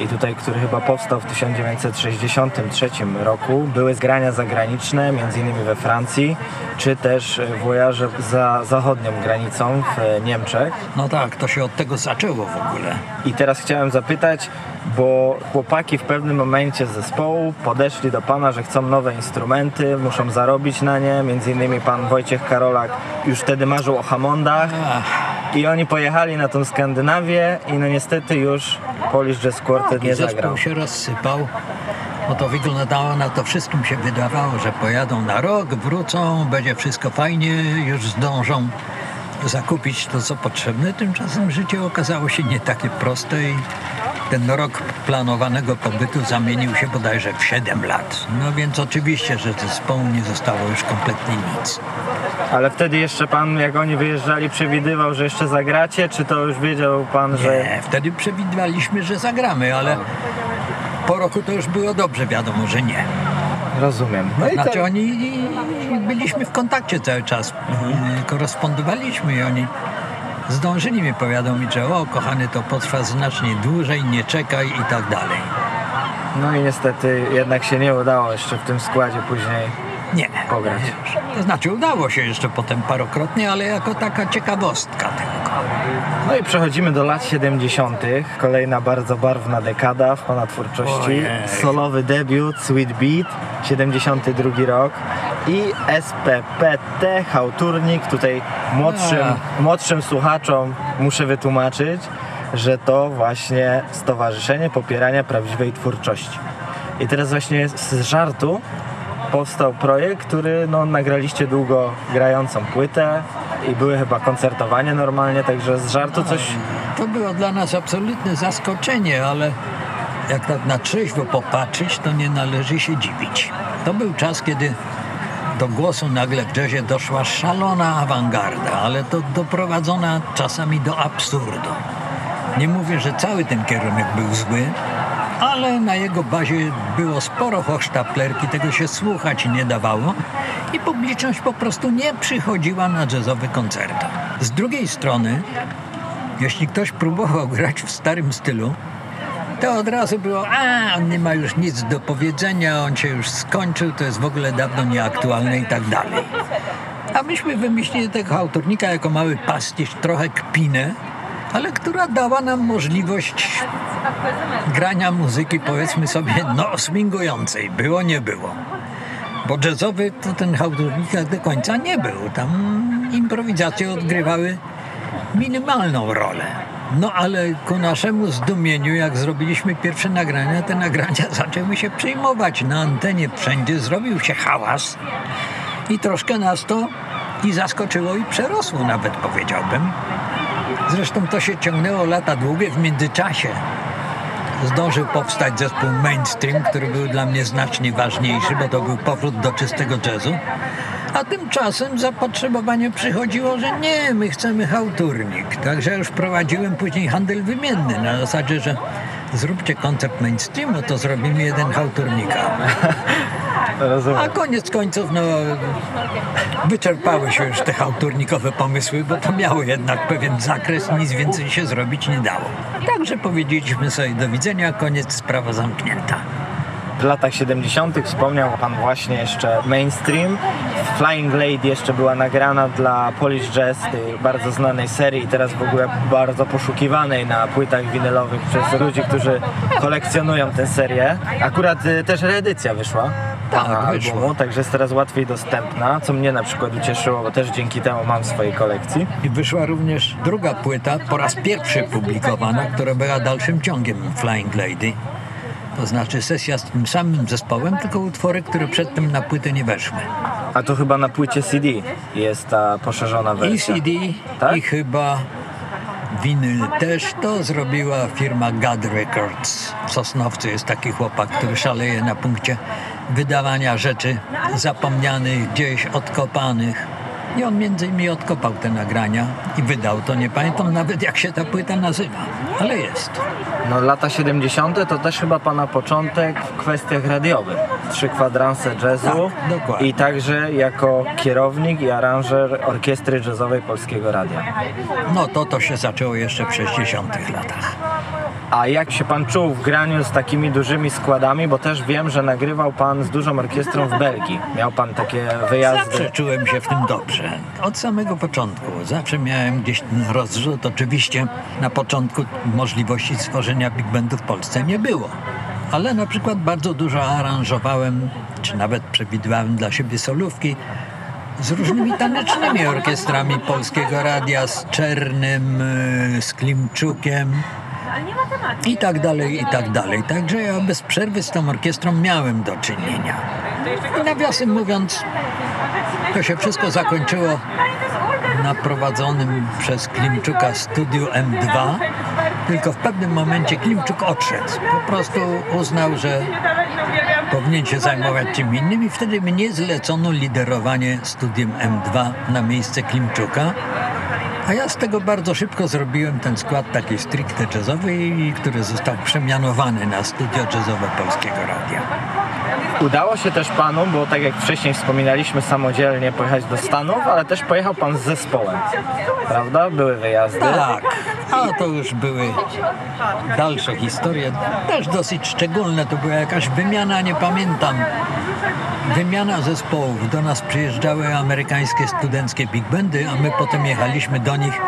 [0.00, 2.90] I tutaj, który chyba powstał w 1963
[3.24, 6.36] roku, były zgrania zagraniczne, innymi we Francji,
[6.76, 10.74] czy też wojaże za zachodnią granicą w Niemczech.
[10.96, 12.96] No tak, to się od tego zaczęło w ogóle.
[13.24, 14.50] I teraz chciałem zapytać,
[14.96, 20.30] bo chłopaki w pewnym momencie z zespołu podeszli do pana, że chcą nowe instrumenty, muszą
[20.30, 21.24] zarobić na nie.
[21.46, 22.90] Innymi pan Wojciech Karolak
[23.26, 24.70] już wtedy marzył o Hammondach.
[25.54, 28.78] I oni pojechali na tą Skandynawię i no niestety już
[29.12, 30.56] Polish Jazz Quartet I nie zespół zagrał.
[30.56, 31.48] się rozsypał.
[32.28, 37.10] Bo to wyglądało na to wszystkim się wydawało, że pojadą na rok, wrócą, będzie wszystko
[37.10, 38.68] fajnie, już zdążą
[39.46, 40.92] zakupić to, co potrzebne.
[40.92, 43.54] Tymczasem życie okazało się nie takie proste i
[44.30, 48.26] ten rok planowanego pobytu zamienił się bodajże w 7 lat.
[48.40, 51.80] No więc oczywiście, że zespołu nie zostało już kompletnie nic.
[52.52, 57.06] Ale wtedy jeszcze pan, jak oni wyjeżdżali, przewidywał, że jeszcze zagracie, czy to już wiedział
[57.12, 57.58] pan, że...
[57.58, 59.96] Nie, wtedy przewidywaliśmy, że zagramy, ale
[61.06, 63.04] po roku to już było dobrze wiadomo, że nie.
[63.80, 64.30] Rozumiem.
[64.38, 65.18] No i Znaczy tak- oni
[66.08, 68.22] byliśmy w kontakcie cały czas, Mhm.
[68.24, 69.66] korespondowaliśmy i oni
[70.50, 75.38] zdążyli mi powiadomić, że o kochany to potrwa znacznie dłużej, nie czekaj i tak dalej.
[76.42, 79.68] No i niestety jednak się nie udało jeszcze w tym składzie później
[80.14, 80.28] Nie.
[80.50, 80.82] pograć.
[81.36, 85.50] To znaczy udało się jeszcze potem parokrotnie, ale jako taka ciekawostka tylko.
[86.28, 88.02] No i przechodzimy do lat 70.
[88.38, 91.06] Kolejna bardzo barwna dekada w pana twórczości.
[91.06, 91.48] Ojej.
[91.48, 93.26] Solowy debiut Sweet Beat,
[93.64, 94.92] 72 rok.
[95.46, 95.62] I
[96.00, 98.06] SPPT Hałturnik.
[98.06, 99.26] Tutaj młodszym,
[99.60, 102.02] młodszym słuchaczom muszę wytłumaczyć,
[102.54, 106.38] że to właśnie Stowarzyszenie Popierania Prawdziwej Twórczości.
[107.00, 108.60] I teraz właśnie z żartu
[109.32, 113.22] powstał projekt, który no, nagraliście długo grającą płytę
[113.68, 116.40] i były chyba koncertowanie normalnie, także z żartu coś...
[116.96, 119.50] To było dla nas absolutne zaskoczenie, ale
[120.30, 123.52] jak tak na trzeźwo popatrzeć, to nie należy się dziwić.
[123.84, 124.74] To był czas, kiedy
[125.60, 131.68] do głosu nagle w jazzie doszła szalona awangarda, ale to doprowadzona czasami do absurdu.
[132.58, 134.66] Nie mówię, że cały ten kierunek był zły,
[135.40, 140.14] ale na jego bazie było sporo hochsztaplerki, tego się słuchać nie dawało
[140.72, 144.06] i publiczność po prostu nie przychodziła na jazzowe koncerty.
[144.40, 145.42] Z drugiej strony,
[146.40, 148.74] jeśli ktoś próbował grać w starym stylu,
[149.60, 153.28] to od razu było, a on nie ma już nic do powiedzenia, on się już
[153.28, 156.24] skończył, to jest w ogóle dawno nieaktualne i tak dalej.
[157.14, 160.94] A myśmy wymyślili tego autornika jako mały pastisz, trochę kpinę,
[161.52, 163.62] ale która dała nam możliwość
[164.74, 167.70] grania muzyki, powiedzmy sobie, no swingującej.
[167.70, 168.54] Było, nie było.
[169.48, 172.30] Bo jazzowy to ten autornik do końca nie był.
[172.34, 174.58] Tam improwizacje odgrywały
[175.34, 176.69] minimalną rolę.
[176.98, 182.80] No ale ku naszemu zdumieniu, jak zrobiliśmy pierwsze nagrania, te nagrania zaczęły się przyjmować na
[182.80, 184.98] antenie wszędzie, zrobił się hałas
[185.90, 186.88] i troszkę nas to
[187.44, 189.92] i zaskoczyło i przerosło nawet powiedziałbym.
[190.90, 193.48] Zresztą to się ciągnęło lata długie w międzyczasie.
[194.64, 199.52] zdążył powstać zespół Mainstream, który był dla mnie znacznie ważniejszy, bo to był powrót do
[199.52, 200.38] czystego jazzu.
[201.14, 205.56] A tymczasem zapotrzebowanie przychodziło, że nie, my chcemy hałturnik.
[205.56, 208.76] Także już prowadziłem później handel wymienny na zasadzie, że
[209.34, 212.50] zróbcie koncert mainstreamu, to zrobimy jeden hałturnika.
[214.18, 215.20] A koniec końców, no,
[216.64, 221.66] wyczerpały się już te hałturnikowe pomysły, bo to miało jednak pewien zakres, nic więcej się
[221.66, 222.44] zrobić nie dało.
[222.86, 226.16] Także powiedzieliśmy sobie do widzenia, koniec, sprawa zamknięta.
[227.00, 227.98] W latach 70.
[228.04, 230.38] wspomniał Pan właśnie jeszcze mainstream.
[230.98, 235.62] Flying Lady jeszcze była nagrana dla Polish Jazz, tej bardzo znanej serii i teraz w
[235.62, 239.40] ogóle bardzo poszukiwanej na płytach winylowych przez ludzi, którzy
[239.80, 241.18] kolekcjonują tę serię.
[241.42, 243.10] Akurat y, też reedycja wyszła.
[243.50, 247.80] Tak, albumu, także jest teraz łatwiej dostępna, co mnie na przykład ucieszyło, bo też dzięki
[247.80, 249.06] temu mam w swojej kolekcji.
[249.24, 254.92] I wyszła również druga płyta, po raz pierwszy publikowana, która była dalszym ciągiem Flying Lady.
[255.80, 259.98] To znaczy sesja z tym samym zespołem, tylko utwory, które przedtem na płytę nie weszły.
[260.54, 261.68] A to chyba na płycie CD
[262.14, 263.74] jest ta poszerzona I wersja.
[263.74, 263.90] CD,
[264.40, 264.56] Tak?
[264.56, 265.18] i chyba
[266.22, 269.72] winyl też to zrobiła firma God Records.
[269.86, 272.56] W Sosnowcu jest taki chłopak, który szaleje na punkcie
[273.10, 274.18] wydawania rzeczy
[274.56, 276.86] zapomnianych, gdzieś odkopanych.
[277.36, 279.26] I on między innymi odkopał te nagrania
[279.58, 280.14] i wydał to.
[280.14, 282.18] Nie pamiętam nawet jak się ta płyta nazywa,
[282.60, 283.10] ale jest.
[283.70, 284.88] No lata 70.
[284.88, 287.56] to też chyba pana początek w kwestiach radiowych.
[287.92, 289.88] Trzy kwadranse jazzu Tak, dokładnie.
[289.88, 294.42] i także jako kierownik i aranżer orkiestry jazzowej Polskiego Radia.
[295.14, 297.76] No to to się zaczęło jeszcze w 60 latach.
[298.50, 302.22] A jak się pan czuł w graniu z takimi dużymi składami, bo też wiem, że
[302.22, 304.40] nagrywał pan z dużą orkiestrą w Belgii.
[304.56, 305.84] Miał pan takie wyjazdy.
[305.84, 307.19] Zawsze czułem się w tym dobrze.
[307.62, 308.84] Od samego początku.
[308.84, 310.66] Zawsze miałem gdzieś ten rozrzut.
[310.66, 311.26] Oczywiście
[311.60, 315.08] na początku możliwości stworzenia big bandu w Polsce nie było.
[315.72, 318.10] Ale na przykład bardzo dużo aranżowałem,
[318.42, 320.56] czy nawet przewidywałem dla siebie solówki
[321.40, 327.32] z różnymi tanecznymi orkiestrami Polskiego Radia, z Czernym, y, z Klimczukiem
[328.66, 330.02] i tak dalej, i tak dalej.
[330.02, 333.16] Także ja bez przerwy z tą orkiestrą miałem do czynienia.
[334.00, 335.04] I nawiasem mówiąc,
[336.14, 337.40] to się wszystko zakończyło
[338.44, 341.74] na prowadzonym przez Klimczuka studiu M2.
[342.46, 344.52] Tylko w pewnym momencie Klimczuk odszedł.
[344.70, 345.20] Po prostu
[345.58, 346.22] uznał, że
[347.30, 353.52] powinien się zajmować czym innym i wtedy mnie zlecono liderowanie studiem M2 na miejsce Klimczuka.
[354.48, 357.92] A ja z tego bardzo szybko zrobiłem ten skład taki stricte jazzowy,
[358.36, 361.82] który został przemianowany na studio jazzowe Polskiego Radia.
[362.80, 367.42] Udało się też panu, bo tak jak wcześniej wspominaliśmy, samodzielnie pojechać do Stanów, ale też
[367.42, 368.58] pojechał pan z zespołem.
[369.28, 369.70] Prawda?
[369.70, 370.40] Były wyjazdy.
[370.40, 370.84] Tak,
[371.32, 372.32] a to już były
[373.36, 374.32] dalsze historie,
[374.68, 375.86] też dosyć szczególne.
[375.86, 377.76] To była jakaś wymiana, nie pamiętam.
[378.94, 380.10] Wymiana zespołów.
[380.10, 384.60] Do nas przyjeżdżały amerykańskie studenckie big bandy, a my potem jechaliśmy do nich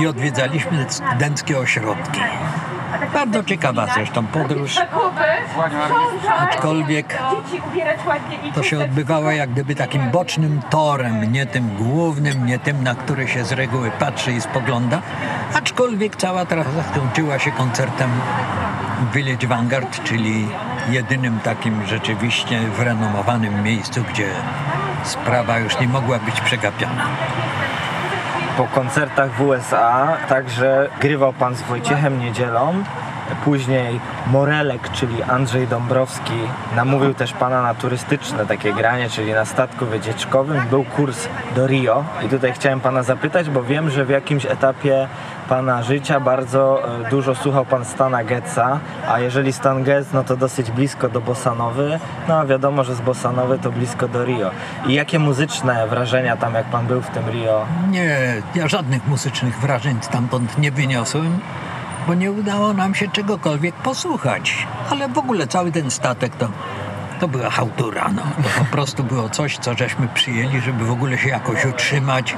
[0.00, 2.20] i odwiedzaliśmy studenckie ośrodki.
[3.12, 4.78] Bardzo ciekawa zresztą podróż,
[6.38, 7.18] aczkolwiek
[8.54, 13.28] to się odbywało jak gdyby takim bocznym torem, nie tym głównym, nie tym, na który
[13.28, 15.02] się z reguły patrzy i spogląda,
[15.54, 18.10] aczkolwiek cała trasa skończyła się koncertem
[19.00, 20.48] w Village Vanguard, czyli
[20.90, 24.26] jedynym takim rzeczywiście wyrenomowanym miejscu, gdzie
[25.04, 27.06] sprawa już nie mogła być przegapiona.
[28.56, 32.84] Po koncertach w USA także grywał pan z Wojciechem Niedzielą.
[33.44, 36.34] Później Morelek, czyli Andrzej Dąbrowski,
[36.76, 40.62] namówił też pana na turystyczne takie granie, czyli na statku wycieczkowym.
[40.70, 45.08] Był kurs do Rio i tutaj chciałem pana zapytać, bo wiem, że w jakimś etapie
[45.48, 50.36] pana życia bardzo e, dużo słuchał pan Stana Getza, a jeżeli Stan Getz, no to
[50.36, 54.50] dosyć blisko do Bossanowy, no a wiadomo, że z Bossanowy to blisko do Rio.
[54.86, 59.60] I jakie muzyczne wrażenia tam, jak pan był w tym Rio, Nie, ja żadnych muzycznych
[59.60, 61.40] wrażeń stamtąd nie wyniosłem,
[62.06, 64.66] bo nie udało nam się czegokolwiek posłuchać.
[64.90, 66.48] Ale w ogóle cały ten statek to,
[67.20, 68.10] to była chałtura.
[68.14, 68.22] No.
[68.22, 72.36] To po prostu było coś, co żeśmy przyjęli, żeby w ogóle się jakoś utrzymać.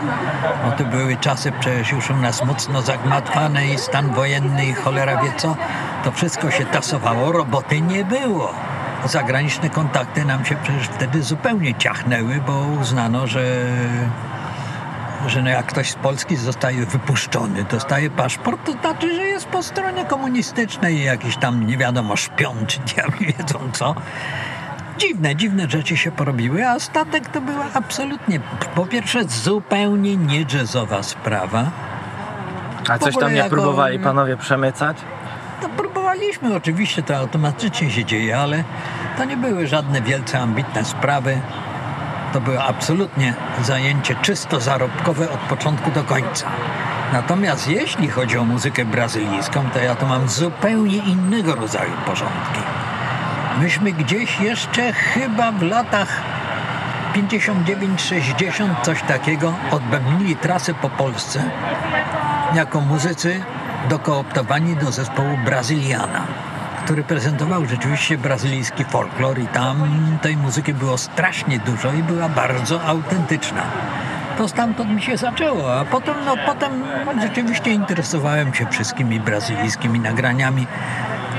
[0.65, 5.23] Bo to były czasy przecież już u nas mocno zagmatwane i stan wojenny i cholera
[5.23, 5.57] wie co.
[6.05, 8.55] To wszystko się tasowało, roboty nie było.
[9.05, 13.67] Zagraniczne kontakty nam się przecież wtedy zupełnie ciachnęły, bo uznano, że
[15.29, 19.63] że no jak ktoś z Polski zostaje wypuszczony, dostaje paszport, to znaczy, że jest po
[19.63, 23.95] stronie komunistycznej i jakiś tam nie wiadomo szpion czy diabli wiedzą co.
[24.99, 28.41] Dziwne, dziwne rzeczy się porobiły, a statek to była absolutnie,
[28.75, 31.71] po pierwsze zupełnie nie jazzowa sprawa.
[32.89, 34.97] A coś tam nie próbowali panowie przemycać?
[35.63, 38.65] No, próbowali graliśmy, oczywiście to automatycznie się dzieje, ale
[39.19, 41.41] to nie były żadne wielce ambitne sprawy.
[42.35, 46.47] To było absolutnie zajęcie czysto zarobkowe od początku do końca.
[47.13, 52.61] Natomiast jeśli chodzi o muzykę brazylijską, to ja to mam zupełnie innego rodzaju porządki.
[53.61, 56.21] Myśmy gdzieś jeszcze chyba w latach
[57.15, 61.43] 59-60 coś takiego odbębnili trasę po Polsce
[62.55, 63.41] jako muzycy
[63.89, 66.27] dokooptowani do zespołu Brazyliana,
[66.85, 69.89] który prezentował rzeczywiście brazylijski folklor i tam
[70.23, 73.63] tej muzyki było strasznie dużo i była bardzo autentyczna.
[74.39, 76.85] To stamtąd mi się zaczęło, a potem, no, potem
[77.21, 80.67] rzeczywiście interesowałem się wszystkimi brazylijskimi nagraniami,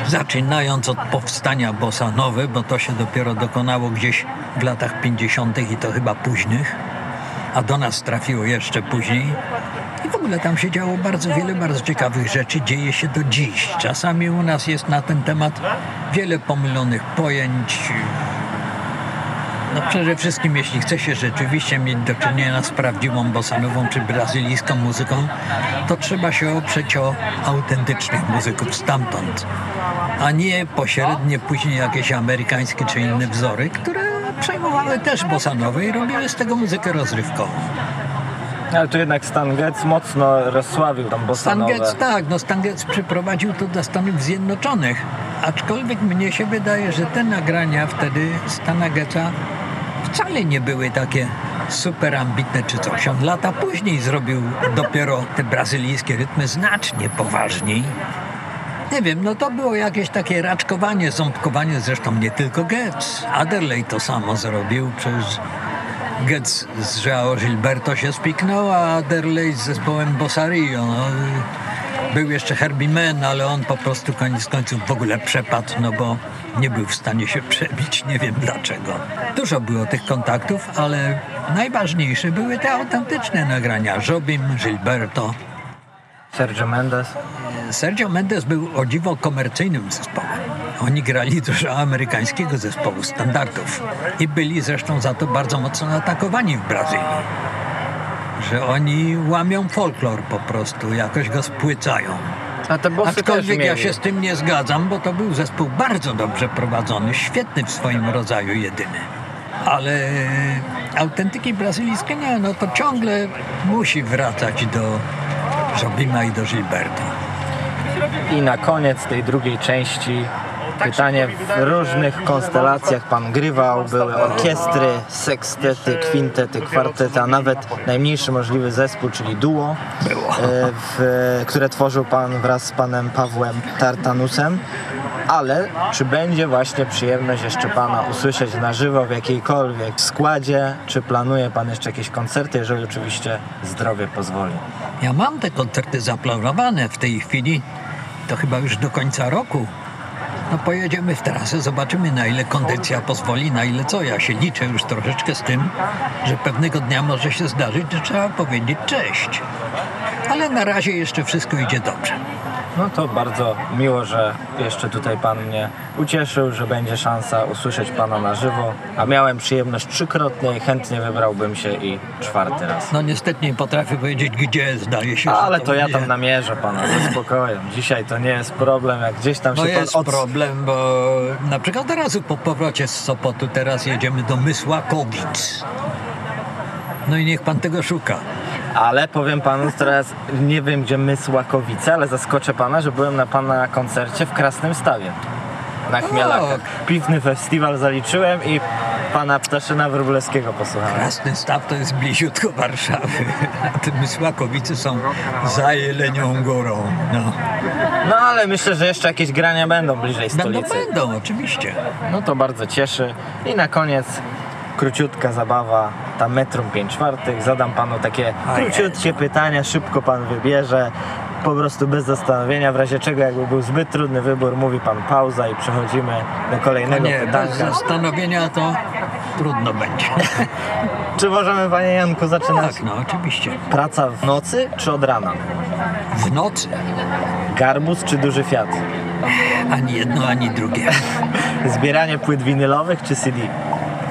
[0.08, 4.26] zaczynając od powstania bossa nowy, bo to się dopiero dokonało gdzieś
[4.58, 5.72] w latach 50.
[5.72, 6.76] i to chyba późnych,
[7.56, 9.34] a do nas trafiło jeszcze później.
[10.06, 13.70] I w ogóle tam się działo bardzo wiele bardzo ciekawych rzeczy, dzieje się do dziś.
[13.80, 15.62] Czasami u nas jest na ten temat
[16.14, 17.80] wiele pomylonych pojęć.
[19.76, 24.76] No przede wszystkim, jeśli chce się rzeczywiście mieć do czynienia z prawdziwą bosanową czy brazylijską
[24.76, 25.28] muzyką,
[25.88, 29.46] to trzeba się oprzeć o autentycznych muzyków stamtąd,
[30.22, 34.02] a nie pośrednie później jakieś amerykańskie czy inne wzory, które
[34.42, 37.52] przejmowały też bosanowe i robiły z tego muzykę rozrywkową.
[38.74, 41.74] Ale tu jednak Stan Getz mocno rozsławił tam Stan bossanowe.
[41.74, 45.02] Getz, tak, no Stan Getz przyprowadził to do Stanów Zjednoczonych,
[45.42, 49.32] aczkolwiek mnie się wydaje, że te nagrania wtedy Stana Getza
[50.04, 51.28] wcale nie były takie
[51.70, 53.08] super ambitne czy coś.
[53.08, 54.42] On lata później zrobił
[54.76, 57.84] dopiero te brazylijskie rytmy znacznie poważniej.
[58.92, 63.26] Nie wiem, no to było jakieś takie raczkowanie, ząbkowanie, zresztą nie tylko Getz.
[63.34, 65.40] Adderley to samo zrobił, przecież
[66.22, 70.86] Getz z Joao Gilberto się spiknął, a Adderley z zespołem Bossario.
[70.86, 71.06] No,
[72.14, 76.18] był jeszcze Herbie Mann, ale on po prostu koniec końców w ogóle przepadł, no bo
[76.60, 78.94] nie był w stanie się przebić, nie wiem dlaczego.
[79.36, 81.20] Dużo było tych kontaktów, ale
[81.56, 83.98] najważniejsze były te autentyczne nagrania.
[84.10, 85.34] Jobim, Gilberto.
[86.34, 87.08] Sergio Mendes.
[87.72, 90.45] Sergio Mendes był o dziwo komercyjnym zespołem.
[90.82, 93.84] Oni grali dużo amerykańskiego zespołu standardów
[94.20, 97.06] i byli zresztą za to bardzo mocno atakowani w Brazylii.
[98.52, 102.10] Że oni łamią folklor po prostu, jakoś go spłycają.
[102.70, 106.14] A te bossy Aczkolwiek ja się z tym nie zgadzam, bo to był zespół bardzo
[106.14, 109.00] dobrze prowadzony, świetny w swoim rodzaju, jedyny.
[109.66, 110.10] Ale
[110.98, 113.28] autentyki brazylijskie nie, no to ciągle
[113.66, 115.00] musi wracać do
[115.84, 117.02] Jobima i do Gilberto.
[118.32, 120.26] I na koniec tej drugiej części
[120.84, 128.72] pytanie w różnych konstelacjach pan grywał, były orkiestry, sekstety, kwintety, kwartety, a nawet najmniejszy możliwy
[128.72, 134.60] zespół, czyli duo, e, w, które tworzył pan wraz z panem Pawłem Tartanusem.
[135.28, 140.76] Ale czy będzie właśnie przyjemność jeszcze pana usłyszeć na żywo w jakiejkolwiek składzie?
[140.88, 144.54] Czy planuje pan jeszcze jakieś koncerty, jeżeli oczywiście zdrowie pozwoli?
[145.02, 147.62] Ja mam te koncerty zaplanowane w tej chwili,
[148.28, 149.68] to chyba już do końca roku.
[150.52, 154.04] No pojedziemy w trasę, zobaczymy na ile kondycja pozwoli, na ile co.
[154.04, 155.70] Ja się liczę już troszeczkę z tym,
[156.26, 159.42] że pewnego dnia może się zdarzyć, że trzeba powiedzieć cześć.
[160.30, 162.14] Ale na razie jeszcze wszystko idzie dobrze.
[162.78, 168.20] No to bardzo miło, że jeszcze tutaj Pan mnie ucieszył, że będzie szansa usłyszeć Pana
[168.20, 168.74] na żywo.
[168.98, 172.92] A miałem przyjemność trzykrotnie i chętnie wybrałbym się i czwarty raz.
[172.92, 176.88] No niestety nie potrafię powiedzieć gdzie, zdaje się, Ale to ja będzie- tam namierzę Pana
[176.88, 177.60] ze spokojem.
[177.76, 180.06] Dzisiaj to nie jest problem, jak gdzieś tam się No Pan jest od...
[180.08, 181.06] problem, bo
[181.50, 185.64] na przykład teraz po powrocie z Sopotu teraz jedziemy do Mysłakowic.
[187.08, 188.18] No i niech pan tego szuka.
[188.76, 190.08] Ale powiem Panu teraz,
[190.42, 195.12] nie wiem gdzie Mysłakowice, ale zaskoczę Pana, że byłem na Pana koncercie w Krasnym Stawie.
[195.92, 196.60] Na Chmielakach.
[196.88, 198.60] Piwny festiwal zaliczyłem i
[199.14, 200.96] Pana Ptaszyna Wróblewskiego posłuchałem.
[200.96, 203.26] Krasny Staw to jest bliziutko Warszawy,
[203.76, 205.00] a te Mysłakowice są
[205.46, 206.82] za Jelenią Górą.
[207.14, 207.32] No.
[208.10, 210.86] No ale myślę, że jeszcze jakieś grania będą bliżej Będą, stolicy.
[210.86, 211.76] będą, oczywiście.
[212.12, 213.14] No to bardzo cieszy.
[213.46, 214.06] I na koniec
[214.78, 217.44] króciutka zabawa, ta metrum 5 czwartych.
[217.44, 220.92] Zadam panu takie króciutkie pytania, szybko pan wybierze.
[221.44, 225.48] Po prostu bez zastanowienia, w razie czego jakby był zbyt trudny wybór, mówi pan pauza
[225.48, 226.14] i przechodzimy
[226.52, 227.54] do kolejnego nie, bez pytanka.
[227.72, 228.74] zastanowienia to
[229.38, 230.06] trudno będzie.
[231.18, 232.74] Czy możemy panie Janku zaczynać?
[232.76, 233.52] Tak, no oczywiście.
[233.72, 235.32] Praca w nocy czy od rana?
[236.18, 236.70] W nocy
[237.58, 238.70] Garbus czy duży Fiat?
[239.72, 240.92] ani jedno, ani drugie.
[241.76, 243.38] Zbieranie płyt winylowych czy CD?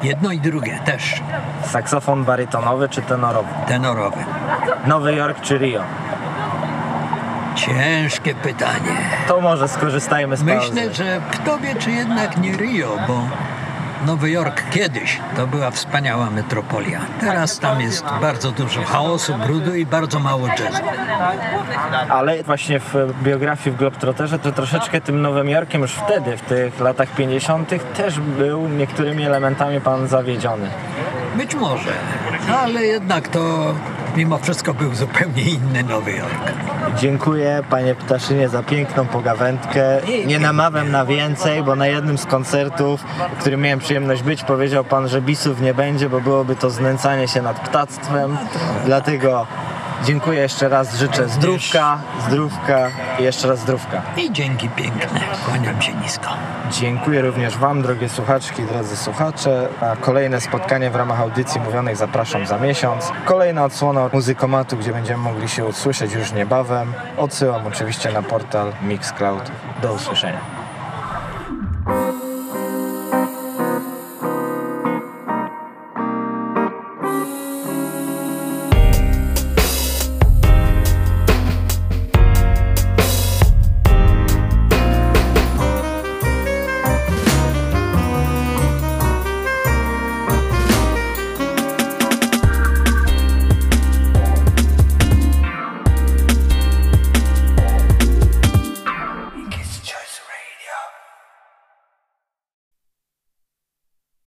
[0.05, 1.21] Jedno i drugie też.
[1.63, 3.49] Saksofon barytonowy czy tenorowy?
[3.67, 4.25] Tenorowe.
[4.87, 5.83] Nowy Jork czy Rio?
[7.55, 8.91] Ciężkie pytanie.
[9.27, 10.73] To może skorzystajmy z pauzy.
[10.73, 13.21] Myślę, że kto wie, czy jednak nie Rio, bo
[14.05, 17.01] Nowy Jork kiedyś to była wspaniała metropolia.
[17.19, 20.83] Teraz tam jest bardzo dużo chaosu, brudu i bardzo mało jazzu.
[22.09, 22.93] Ale właśnie w
[23.23, 27.69] biografii w Globetrotterze to troszeczkę tym Nowym Jorkiem już wtedy, w tych latach 50.
[27.97, 30.69] też był niektórymi elementami pan zawiedziony.
[31.35, 31.91] Być może,
[32.63, 33.73] ale jednak to
[34.15, 36.53] mimo wszystko był zupełnie inny Nowy Jork.
[36.97, 40.01] Dziękuję panie Ptaszynie za piękną pogawędkę.
[40.25, 43.01] Nie namawiam na więcej, bo na jednym z koncertów,
[43.35, 47.27] w którym miałem przyjemność być, powiedział pan, że bisów nie będzie, bo byłoby to znęcanie
[47.27, 48.37] się nad ptactwem.
[48.85, 49.47] Dlatego
[50.03, 52.87] dziękuję jeszcze raz, życzę zdrówka, zdrówka
[53.19, 54.01] i jeszcze raz zdrówka.
[54.17, 55.19] I dzięki piękne.
[55.45, 56.29] Kłaniam się nisko.
[56.71, 59.67] Dziękuję również Wam, drogie słuchaczki, drodzy słuchacze.
[59.81, 63.11] Na kolejne spotkanie w ramach audycji mówionych zapraszam za miesiąc.
[63.25, 66.93] Kolejna odsłona muzykomatu, gdzie będziemy mogli się usłyszeć już niebawem.
[67.17, 69.51] Odsyłam oczywiście na portal Mixcloud.
[69.81, 70.64] Do usłyszenia.